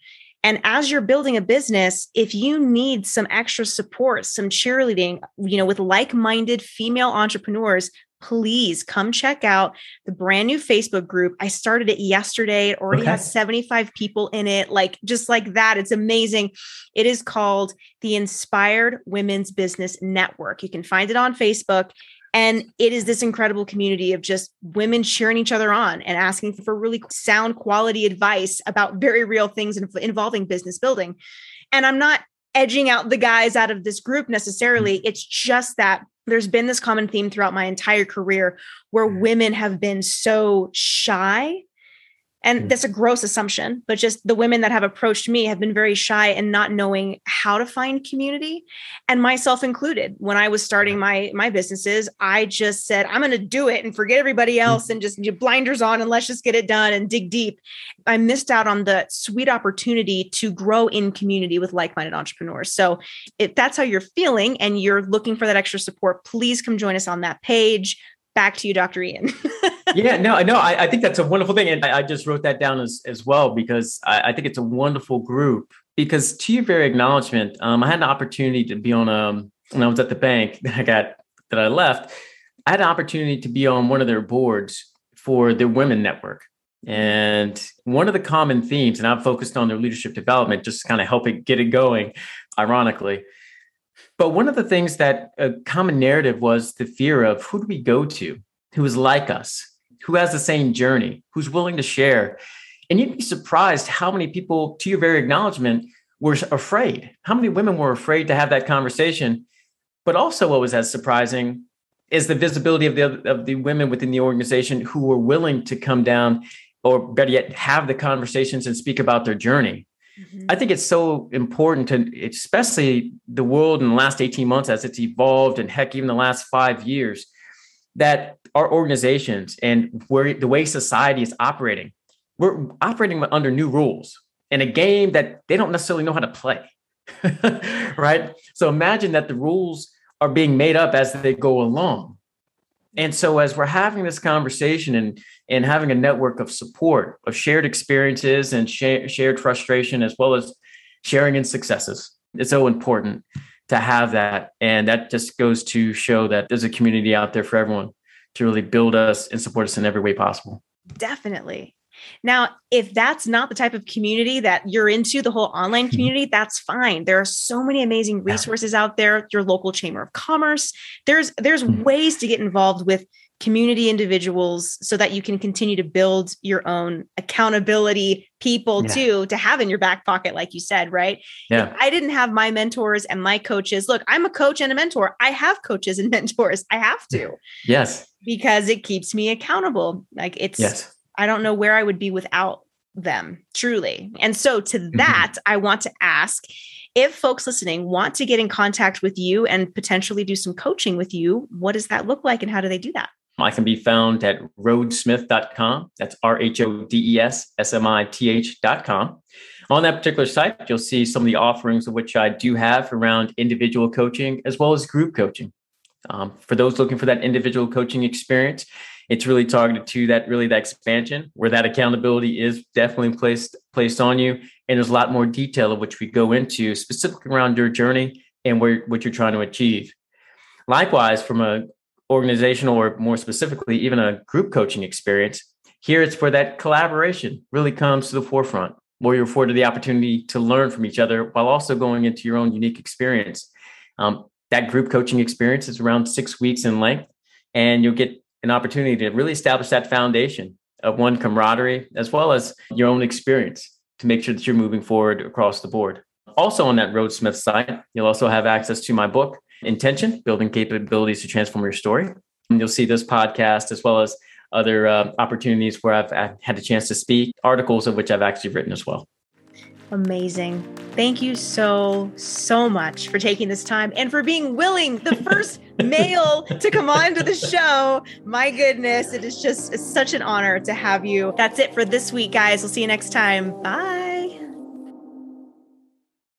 And 0.43 0.59
as 0.65 0.91
you're 0.91 1.03
building 1.03 1.37
a 1.37 1.43
business, 1.43 2.09
if 2.15 2.35
you 2.35 2.59
need 2.59 3.07
some 3.07 3.27
extra 3.29 3.67
support, 3.67 4.25
some 4.25 4.49
cheerleading, 4.49 5.21
you 5.37 5.59
know, 5.59 5.67
with 5.67 5.79
like-minded 5.79 6.63
female 6.63 7.11
entrepreneurs, 7.11 7.91
please 8.21 8.83
come 8.83 9.13
check 9.13 9.45
out 9.45 9.77
the 10.07 10.13
brand 10.13 10.47
new 10.47 10.59
Facebook 10.59 11.07
group. 11.07 11.37
I 11.41 11.49
started 11.49 11.89
it 11.89 11.99
yesterday. 11.99 12.71
It 12.71 12.81
already 12.81 13.03
okay. 13.03 13.13
has 13.13 13.33
75 13.33 13.93
people 13.95 14.29
in 14.29 14.47
it. 14.47 14.71
Like 14.71 14.99
just 15.05 15.29
like 15.29 15.55
that. 15.55 15.79
It's 15.79 15.91
amazing. 15.91 16.51
It 16.95 17.07
is 17.07 17.23
called 17.23 17.73
the 18.01 18.17
Inspired 18.17 18.99
Women's 19.07 19.51
Business 19.51 20.01
Network. 20.03 20.63
You 20.63 20.69
can 20.69 20.83
find 20.83 21.11
it 21.11 21.17
on 21.17 21.35
Facebook. 21.35 21.91
And 22.33 22.73
it 22.79 22.93
is 22.93 23.07
this 23.07 23.23
incredible 23.23 23.65
community 23.65 24.13
of 24.13 24.21
just 24.21 24.53
women 24.63 25.03
cheering 25.03 25.37
each 25.37 25.51
other 25.51 25.73
on 25.73 26.01
and 26.03 26.17
asking 26.17 26.53
for 26.53 26.75
really 26.77 27.03
sound 27.11 27.57
quality 27.57 28.07
advice 28.07 28.61
about 28.67 28.97
very 28.97 29.25
real 29.25 29.49
things 29.49 29.77
involving 29.77 30.45
business 30.45 30.79
building. 30.79 31.17
And 31.73 31.85
I'm 31.85 31.99
not 31.99 32.21
edging 32.55 32.89
out 32.89 33.11
the 33.11 33.17
guys 33.17 33.57
out 33.57 33.71
of 33.71 33.85
this 33.85 34.01
group 34.01 34.29
necessarily. 34.29 34.99
Mm. 34.99 35.03
It's 35.05 35.25
just 35.25 35.77
that 35.77 36.05
there's 36.31 36.49
been 36.49 36.67
this 36.67 36.81
common 36.81 37.09
theme 37.09 37.31
throughout 37.31 37.55
my 37.55 37.65
entire 37.65 38.05
career 38.05 38.59
where 38.91 39.09
mm. 39.09 39.21
women 39.21 39.53
have 39.53 39.81
been 39.81 40.03
so 40.03 40.71
shy 40.73 41.63
and 42.43 42.63
mm. 42.63 42.69
that's 42.69 42.85
a 42.85 42.89
gross 42.89 43.23
assumption 43.23 43.83
but 43.87 43.99
just 43.99 44.27
the 44.27 44.35
women 44.35 44.61
that 44.61 44.73
have 44.73 44.83
approached 44.83 45.29
me 45.29 45.45
have 45.45 45.61
been 45.61 45.75
very 45.75 45.95
shy 45.95 46.29
and 46.29 46.51
not 46.51 46.73
knowing 46.73 47.21
how 47.25 47.59
to 47.59 47.67
find 47.67 48.05
community 48.09 48.65
and 49.09 49.23
myself 49.23 49.63
included 49.63 50.15
when 50.19 50.37
i 50.37 50.49
was 50.49 50.63
starting 50.63 50.99
my 50.99 51.31
my 51.35 51.51
businesses 51.51 52.09
i 52.21 52.47
just 52.47 52.87
said 52.87 53.07
i'm 53.07 53.21
going 53.21 53.31
to 53.31 53.39
do 53.39 53.69
it 53.69 53.85
and 53.85 53.95
forget 53.95 54.19
everybody 54.19 54.57
mm. 54.57 54.63
else 54.63 54.89
and 54.89 55.01
just 55.01 55.21
blinders 55.39 55.83
on 55.83 56.01
and 56.01 56.11
let's 56.11 56.27
just 56.27 56.45
get 56.45 56.55
it 56.55 56.67
done 56.67 56.93
and 56.93 57.11
dig 57.11 57.31
deep 57.31 57.61
i 58.07 58.17
missed 58.17 58.51
out 58.51 58.67
on 58.67 58.85
the 58.85 59.07
sweet 59.09 59.49
opportunity 59.49 60.25
to 60.31 60.51
grow 60.51 60.87
in 60.89 61.13
community 61.13 61.59
with 61.59 61.73
like-minded 61.73 62.15
entrepreneurs 62.15 62.73
so 62.73 62.99
if 63.39 63.55
that's 63.55 63.77
how 63.77 63.83
you're 63.83 64.01
feeling 64.01 64.61
and 64.61 64.81
you're 64.81 65.03
looking 65.03 65.37
for 65.37 65.47
that 65.47 65.57
extra 65.57 65.79
support 65.79 66.25
please 66.25 66.63
come 66.63 66.79
join 66.79 66.97
us 66.97 67.09
on 67.09 67.21
that 67.21 67.41
page 67.43 67.99
back 68.35 68.57
to 68.59 68.69
you, 68.69 68.75
Dr. 68.75 69.03
Ian. 69.03 69.29
yeah, 69.95 70.17
no, 70.17 70.41
no, 70.43 70.57
I, 70.57 70.85
I, 70.85 70.87
think 70.87 71.03
that's 71.03 71.19
a 71.19 71.27
wonderful 71.27 71.55
thing. 71.55 71.69
And 71.69 71.85
I, 71.85 71.99
I, 71.99 72.03
just 72.03 72.27
wrote 72.27 72.43
that 72.43 72.61
down 72.61 72.81
as, 72.81 73.03
as 73.07 73.25
well 73.25 73.55
because 73.55 74.01
I, 74.05 74.31
I, 74.31 74.33
think 74.33 74.47
it's 74.47 74.59
a 74.59 74.63
wonderful 74.63 75.21
group. 75.21 75.73
Because 75.97 76.37
to 76.39 76.53
your 76.53 76.63
very 76.63 76.87
acknowledgement, 76.87 77.57
um, 77.61 77.83
I 77.83 77.89
had 77.89 77.97
an 77.97 78.05
opportunity 78.05 78.65
to 78.65 78.77
be 78.77 78.93
on 78.93 79.09
a, 79.09 79.13
um, 79.13 79.53
when 79.71 79.83
I 79.83 79.87
was 79.87 80.01
at 80.01 80.09
the 80.09 80.15
bank 80.15 80.61
that 80.63 80.79
I 80.79 80.83
got, 80.83 81.15
that 81.51 81.59
I 81.59 81.69
left, 81.69 82.13
I 82.67 82.71
had 82.71 82.81
an 82.81 82.87
opportunity 82.87 83.41
to 83.41 83.49
be 83.49 83.67
on 83.67 83.89
one 83.89 84.01
of 84.01 84.07
their 84.07 84.21
boards 84.21 84.93
for 85.17 85.53
the 85.53 85.67
Women 85.69 86.03
Network. 86.03 86.45
And 86.87 87.63
one 87.85 88.09
of 88.09 88.15
the 88.15 88.21
common 88.21 88.63
themes, 88.63 88.99
and 88.99 89.07
I've 89.07 89.23
focused 89.23 89.57
on 89.57 89.69
their 89.69 89.77
leadership 89.77 90.15
development, 90.15 90.65
just 90.65 90.85
kind 90.85 91.01
of 91.01 91.09
help 91.09 91.27
it 91.27 91.45
get 91.45 91.61
it 91.61 91.67
going, 91.67 92.15
ironically, 92.59 93.23
but 94.17 94.31
one 94.31 94.49
of 94.49 94.55
the 94.55 94.65
things 94.65 94.97
that 94.97 95.31
a 95.39 95.53
common 95.65 95.99
narrative 95.99 96.41
was 96.41 96.75
the 96.75 96.87
fear 96.87 97.23
of 97.23 97.43
who 97.45 97.61
do 97.61 97.67
we 97.67 97.83
go 97.83 98.05
to 98.05 98.39
who 98.75 98.85
is 98.85 98.97
like 98.97 99.31
us, 99.31 99.67
who 100.05 100.15
has 100.17 100.33
the 100.33 100.39
same 100.39 100.73
journey, 100.73 101.23
who's 101.35 101.51
willing 101.51 101.77
to 101.77 101.83
share. 101.83 102.39
And 102.89 102.99
you'd 102.99 103.17
be 103.17 103.23
surprised 103.23 103.87
how 103.87 104.11
many 104.11 104.29
people, 104.29 104.77
to 104.81 104.91
your 104.91 104.99
very 104.99 105.19
acknowledgement, 105.19 105.87
were 106.19 106.37
afraid. 106.51 107.11
How 107.23 107.35
many 107.35 107.49
women 107.49 107.77
were 107.77 107.93
afraid 107.93 108.29
to 108.29 108.35
have 108.35 108.51
that 108.51 108.67
conversation? 108.67 109.47
But 110.05 110.17
also, 110.17 110.49
what 110.49 110.61
was 110.61 110.75
as 110.75 110.91
surprising 110.91 111.65
is 112.11 112.27
the 112.27 112.35
visibility 112.35 112.87
of 112.87 112.97
the 112.97 113.31
of 113.31 113.47
the 113.47 113.55
women 113.55 113.91
within 113.91 114.11
the 114.11 114.21
organization 114.21 114.81
who 114.81 115.01
were 115.01 115.19
willing 115.19 115.65
to 115.65 115.77
come 115.77 116.03
down, 116.03 116.45
or 116.83 117.13
better 117.13 117.31
yet, 117.31 117.53
have 117.53 117.87
the 117.87 117.95
conversations 117.95 118.67
and 118.67 118.77
speak 118.77 118.99
about 118.99 119.25
their 119.25 119.35
journey. 119.35 119.87
Mm-hmm. 120.19 120.47
I 120.49 120.57
think 120.57 120.71
it's 120.71 120.85
so 120.85 121.29
important 121.33 121.89
to, 121.89 122.27
especially 122.27 123.13
the 123.29 123.45
world 123.45 123.83
in 123.83 123.91
the 123.91 123.95
last 123.95 124.21
18 124.21 124.49
months 124.49 124.69
as 124.69 124.85
it's 124.85 124.99
evolved, 124.99 125.59
and 125.59 125.71
heck, 125.71 125.95
even 125.95 126.09
the 126.09 126.15
last 126.15 126.47
five 126.47 126.83
years, 126.83 127.27
that 127.97 128.40
our 128.55 128.71
organizations 128.71 129.59
and 129.63 130.05
where 130.09 130.35
the 130.35 130.49
way 130.49 130.65
society 130.65 131.23
is 131.23 131.35
operating, 131.41 131.93
we're 132.39 132.67
operating 132.81 133.23
under 133.31 133.51
new 133.51 133.69
rules 133.69 134.21
in 134.51 134.61
a 134.61 134.67
game 134.67 135.13
that 135.13 135.43
they 135.49 135.57
don't 135.57 135.73
necessarily 135.73 136.05
know 136.05 136.13
how 136.13 136.21
to 136.21 136.29
play. 136.29 136.69
right? 137.97 138.35
So 138.55 138.69
imagine 138.69 139.13
that 139.13 139.29
the 139.29 139.35
rules 139.35 139.91
are 140.21 140.29
being 140.29 140.57
made 140.57 140.77
up 140.77 140.95
as 140.95 141.13
they 141.13 141.35
go 141.35 141.61
along. 141.61 142.19
And 142.97 143.15
so 143.15 143.39
as 143.39 143.57
we're 143.57 143.67
having 143.67 144.05
this 144.05 144.19
conversation 144.19 144.95
and 144.95 145.21
and 145.49 145.65
having 145.65 145.91
a 145.91 145.95
network 145.95 146.41
of 146.41 146.51
support, 146.51 147.21
of 147.27 147.37
shared 147.37 147.65
experiences 147.65 148.53
and 148.53 148.69
sh- 148.69 149.09
shared 149.09 149.39
frustration 149.39 150.03
as 150.03 150.15
well 150.19 150.35
as 150.35 150.53
sharing 151.03 151.37
in 151.37 151.45
successes, 151.45 152.11
it's 152.35 152.51
so 152.51 152.67
important 152.67 153.25
to 153.69 153.79
have 153.79 154.13
that 154.13 154.51
and 154.61 154.89
that 154.89 155.11
just 155.11 155.39
goes 155.39 155.63
to 155.63 155.93
show 155.93 156.27
that 156.27 156.49
there's 156.49 156.65
a 156.65 156.69
community 156.69 157.15
out 157.15 157.33
there 157.33 157.45
for 157.45 157.57
everyone 157.57 157.91
to 158.35 158.45
really 158.45 158.63
build 158.63 158.95
us 158.95 159.29
and 159.29 159.41
support 159.41 159.65
us 159.65 159.79
in 159.79 159.85
every 159.85 160.01
way 160.01 160.15
possible. 160.15 160.63
Definitely. 160.97 161.75
Now, 162.23 162.51
if 162.71 162.95
that's 162.95 163.27
not 163.27 163.49
the 163.49 163.55
type 163.55 163.75
of 163.75 163.85
community 163.85 164.41
that 164.41 164.63
you're 164.67 164.89
into, 164.89 165.23
the 165.23 165.31
whole 165.31 165.53
online 165.55 165.87
mm-hmm. 165.87 165.91
community, 165.91 166.25
that's 166.27 166.59
fine. 166.59 167.05
There 167.05 167.21
are 167.21 167.25
so 167.25 167.63
many 167.63 167.83
amazing 167.83 168.23
resources 168.23 168.75
out 168.75 168.97
there, 168.97 169.29
your 169.33 169.43
local 169.43 169.73
chamber 169.73 170.03
of 170.03 170.13
commerce. 170.13 170.73
There's 171.07 171.33
there's 171.37 171.63
mm-hmm. 171.63 171.83
ways 171.83 172.17
to 172.19 172.27
get 172.27 172.41
involved 172.41 172.87
with 172.87 173.05
community 173.41 173.89
individuals 173.89 174.79
so 174.87 174.97
that 174.97 175.13
you 175.13 175.23
can 175.23 175.39
continue 175.39 175.75
to 175.75 175.83
build 175.83 176.35
your 176.43 176.67
own 176.69 177.05
accountability 177.17 178.29
people 178.41 178.83
yeah. 178.85 178.93
too 178.93 179.27
to 179.27 179.37
have 179.37 179.61
in 179.61 179.69
your 179.69 179.79
back 179.79 180.05
pocket 180.05 180.35
like 180.35 180.53
you 180.53 180.61
said 180.61 180.93
right 180.93 181.23
yeah 181.49 181.75
i 181.81 181.89
didn't 181.89 182.11
have 182.11 182.31
my 182.33 182.51
mentors 182.51 183.07
and 183.07 183.23
my 183.23 183.39
coaches 183.39 183.89
look 183.89 184.03
i'm 184.09 184.27
a 184.27 184.31
coach 184.31 184.61
and 184.61 184.71
a 184.71 184.75
mentor 184.75 185.17
i 185.21 185.31
have 185.31 185.63
coaches 185.63 185.99
and 185.99 186.11
mentors 186.13 186.65
i 186.71 186.77
have 186.77 187.07
to 187.09 187.31
yes 187.67 188.07
because 188.25 188.69
it 188.69 188.85
keeps 188.85 189.15
me 189.15 189.31
accountable 189.31 190.05
like 190.15 190.37
it's 190.39 190.61
yes 190.61 190.95
I 191.21 191.27
don't 191.27 191.43
know 191.43 191.53
where 191.53 191.77
I 191.77 191.83
would 191.83 191.99
be 191.99 192.11
without 192.11 192.63
them, 192.95 193.45
truly. 193.53 194.11
And 194.21 194.35
so, 194.35 194.61
to 194.63 194.79
mm-hmm. 194.79 194.97
that. 194.97 195.35
I 195.45 195.59
want 195.59 195.83
to 195.83 195.93
ask 196.01 196.45
if 196.95 197.15
folks 197.15 197.47
listening 197.47 197.85
want 197.85 198.15
to 198.17 198.27
get 198.27 198.41
in 198.41 198.49
contact 198.49 199.03
with 199.03 199.19
you 199.19 199.45
and 199.45 199.73
potentially 199.75 200.25
do 200.25 200.35
some 200.35 200.55
coaching 200.55 200.97
with 200.97 201.13
you, 201.13 201.47
what 201.51 201.73
does 201.73 201.89
that 201.89 202.07
look 202.07 202.25
like 202.25 202.43
and 202.43 202.51
how 202.51 202.63
do 202.63 202.69
they 202.69 202.79
do 202.79 202.91
that? 202.93 203.11
I 203.43 203.51
can 203.51 203.65
be 203.65 203.77
found 203.77 204.25
at 204.25 204.41
rhodesmith.com. 204.59 205.91
That's 205.99 206.17
R 206.23 206.41
H 206.41 206.61
O 206.61 206.85
D 206.85 207.15
E 207.15 207.21
S 207.21 207.53
S 207.59 207.73
M 207.73 207.87
I 207.87 208.05
T 208.05 208.31
H.com. 208.31 209.21
On 209.71 209.83
that 209.85 209.97
particular 209.99 210.27
site, 210.27 210.69
you'll 210.69 210.79
see 210.79 211.05
some 211.05 211.23
of 211.23 211.27
the 211.27 211.37
offerings 211.37 211.87
of 211.87 211.95
which 211.95 212.17
I 212.17 212.29
do 212.29 212.57
have 212.57 212.93
around 212.93 213.33
individual 213.37 213.89
coaching 213.89 214.43
as 214.45 214.59
well 214.59 214.73
as 214.73 214.85
group 214.87 215.15
coaching. 215.15 215.53
Um, 216.09 216.33
for 216.41 216.57
those 216.57 216.79
looking 216.79 216.99
for 216.99 217.07
that 217.07 217.23
individual 217.23 217.69
coaching 217.69 218.03
experience, 218.03 218.67
it's 219.11 219.27
really 219.27 219.45
targeted 219.45 219.87
to 219.89 220.07
that 220.07 220.29
really 220.29 220.47
that 220.47 220.59
expansion 220.59 221.31
where 221.35 221.51
that 221.51 221.67
accountability 221.67 222.41
is 222.41 222.65
definitely 222.75 223.17
placed 223.17 223.57
placed 223.73 224.01
on 224.01 224.19
you 224.19 224.35
and 224.69 224.79
there's 224.79 224.89
a 224.89 224.93
lot 224.93 225.13
more 225.13 225.27
detail 225.27 225.73
of 225.73 225.81
which 225.81 226.01
we 226.01 226.07
go 226.07 226.33
into 226.33 226.75
specifically 226.75 227.31
around 227.31 227.59
your 227.59 227.69
journey 227.69 228.25
and 228.45 228.61
where 228.61 228.85
what 228.87 229.05
you're 229.05 229.13
trying 229.13 229.33
to 229.33 229.41
achieve 229.41 229.93
likewise 230.69 231.23
from 231.23 231.41
a 231.41 231.65
organizational 232.11 232.77
or 232.77 232.97
more 232.99 233.17
specifically 233.17 233.79
even 233.79 233.99
a 233.99 234.21
group 234.27 234.53
coaching 234.53 234.83
experience 234.83 235.45
here 235.81 236.03
it's 236.03 236.21
where 236.21 236.31
that 236.31 236.59
collaboration 236.59 237.43
really 237.53 237.73
comes 237.73 238.09
to 238.09 238.15
the 238.17 238.23
forefront 238.23 238.75
where 238.99 239.15
you're 239.15 239.25
afforded 239.25 239.57
the 239.57 239.65
opportunity 239.65 240.25
to 240.25 240.39
learn 240.39 240.71
from 240.71 240.85
each 240.85 240.99
other 240.99 241.31
while 241.33 241.49
also 241.49 241.75
going 241.75 242.05
into 242.05 242.23
your 242.23 242.37
own 242.37 242.53
unique 242.53 242.79
experience 242.79 243.51
um, 243.99 244.25
that 244.51 244.69
group 244.69 244.91
coaching 244.91 245.21
experience 245.21 245.69
is 245.69 245.79
around 245.81 246.07
six 246.07 246.41
weeks 246.41 246.65
in 246.65 246.81
length 246.81 247.07
and 247.55 247.85
you'll 247.85 247.95
get 247.95 248.23
an 248.43 248.51
opportunity 248.51 248.97
to 248.97 249.11
really 249.11 249.33
establish 249.33 249.69
that 249.69 249.89
foundation 249.89 250.59
of 250.83 250.99
one 250.99 251.17
camaraderie 251.17 251.89
as 251.95 252.13
well 252.13 252.33
as 252.33 252.55
your 252.71 252.89
own 252.89 253.03
experience 253.03 253.79
to 253.99 254.07
make 254.07 254.23
sure 254.25 254.35
that 254.35 254.47
you're 254.47 254.57
moving 254.57 254.81
forward 254.81 255.21
across 255.21 255.61
the 255.61 255.69
board. 255.69 256.03
Also 256.37 256.67
on 256.67 256.77
that 256.77 256.95
Rhodesmith 256.95 257.37
site, 257.37 257.81
you'll 257.93 258.07
also 258.07 258.29
have 258.29 258.47
access 258.47 258.81
to 258.83 258.95
my 258.95 259.07
book, 259.07 259.39
Intention, 259.63 260.21
Building 260.21 260.51
Capabilities 260.51 261.23
to 261.23 261.29
Transform 261.29 261.65
Your 261.65 261.73
Story. 261.73 262.09
And 262.49 262.59
you'll 262.59 262.69
see 262.69 262.85
this 262.85 263.05
podcast 263.05 263.71
as 263.71 263.85
well 263.85 264.01
as 264.01 264.17
other 264.53 264.87
uh, 264.87 265.13
opportunities 265.19 265.83
where 265.83 265.95
I've, 265.95 266.13
I've 266.13 266.43
had 266.43 266.59
a 266.59 266.63
chance 266.63 266.89
to 266.89 266.95
speak, 266.95 267.35
articles 267.45 267.87
of 267.87 267.95
which 267.95 268.11
I've 268.11 268.23
actually 268.23 268.51
written 268.51 268.73
as 268.73 268.87
well. 268.87 269.07
Amazing. 269.93 270.63
Thank 270.93 271.21
you 271.21 271.35
so, 271.35 272.13
so 272.15 272.69
much 272.69 273.09
for 273.09 273.19
taking 273.19 273.49
this 273.49 273.65
time 273.65 273.93
and 273.97 274.11
for 274.11 274.23
being 274.23 274.55
willing, 274.57 274.99
the 274.99 275.17
first 275.31 275.61
male 275.83 276.43
to 276.43 276.71
come 276.71 276.89
on 276.89 277.15
to 277.15 277.23
the 277.23 277.35
show. 277.35 278.05
My 278.25 278.51
goodness, 278.51 279.13
it 279.13 279.25
is 279.25 279.43
just 279.43 279.77
such 279.79 280.15
an 280.15 280.23
honor 280.23 280.61
to 280.61 280.75
have 280.75 281.05
you. 281.05 281.35
That's 281.37 281.59
it 281.59 281.75
for 281.75 281.85
this 281.85 282.13
week, 282.13 282.33
guys. 282.33 282.63
We'll 282.63 282.71
see 282.71 282.83
you 282.83 282.87
next 282.87 283.11
time. 283.11 283.61
Bye. 283.63 284.40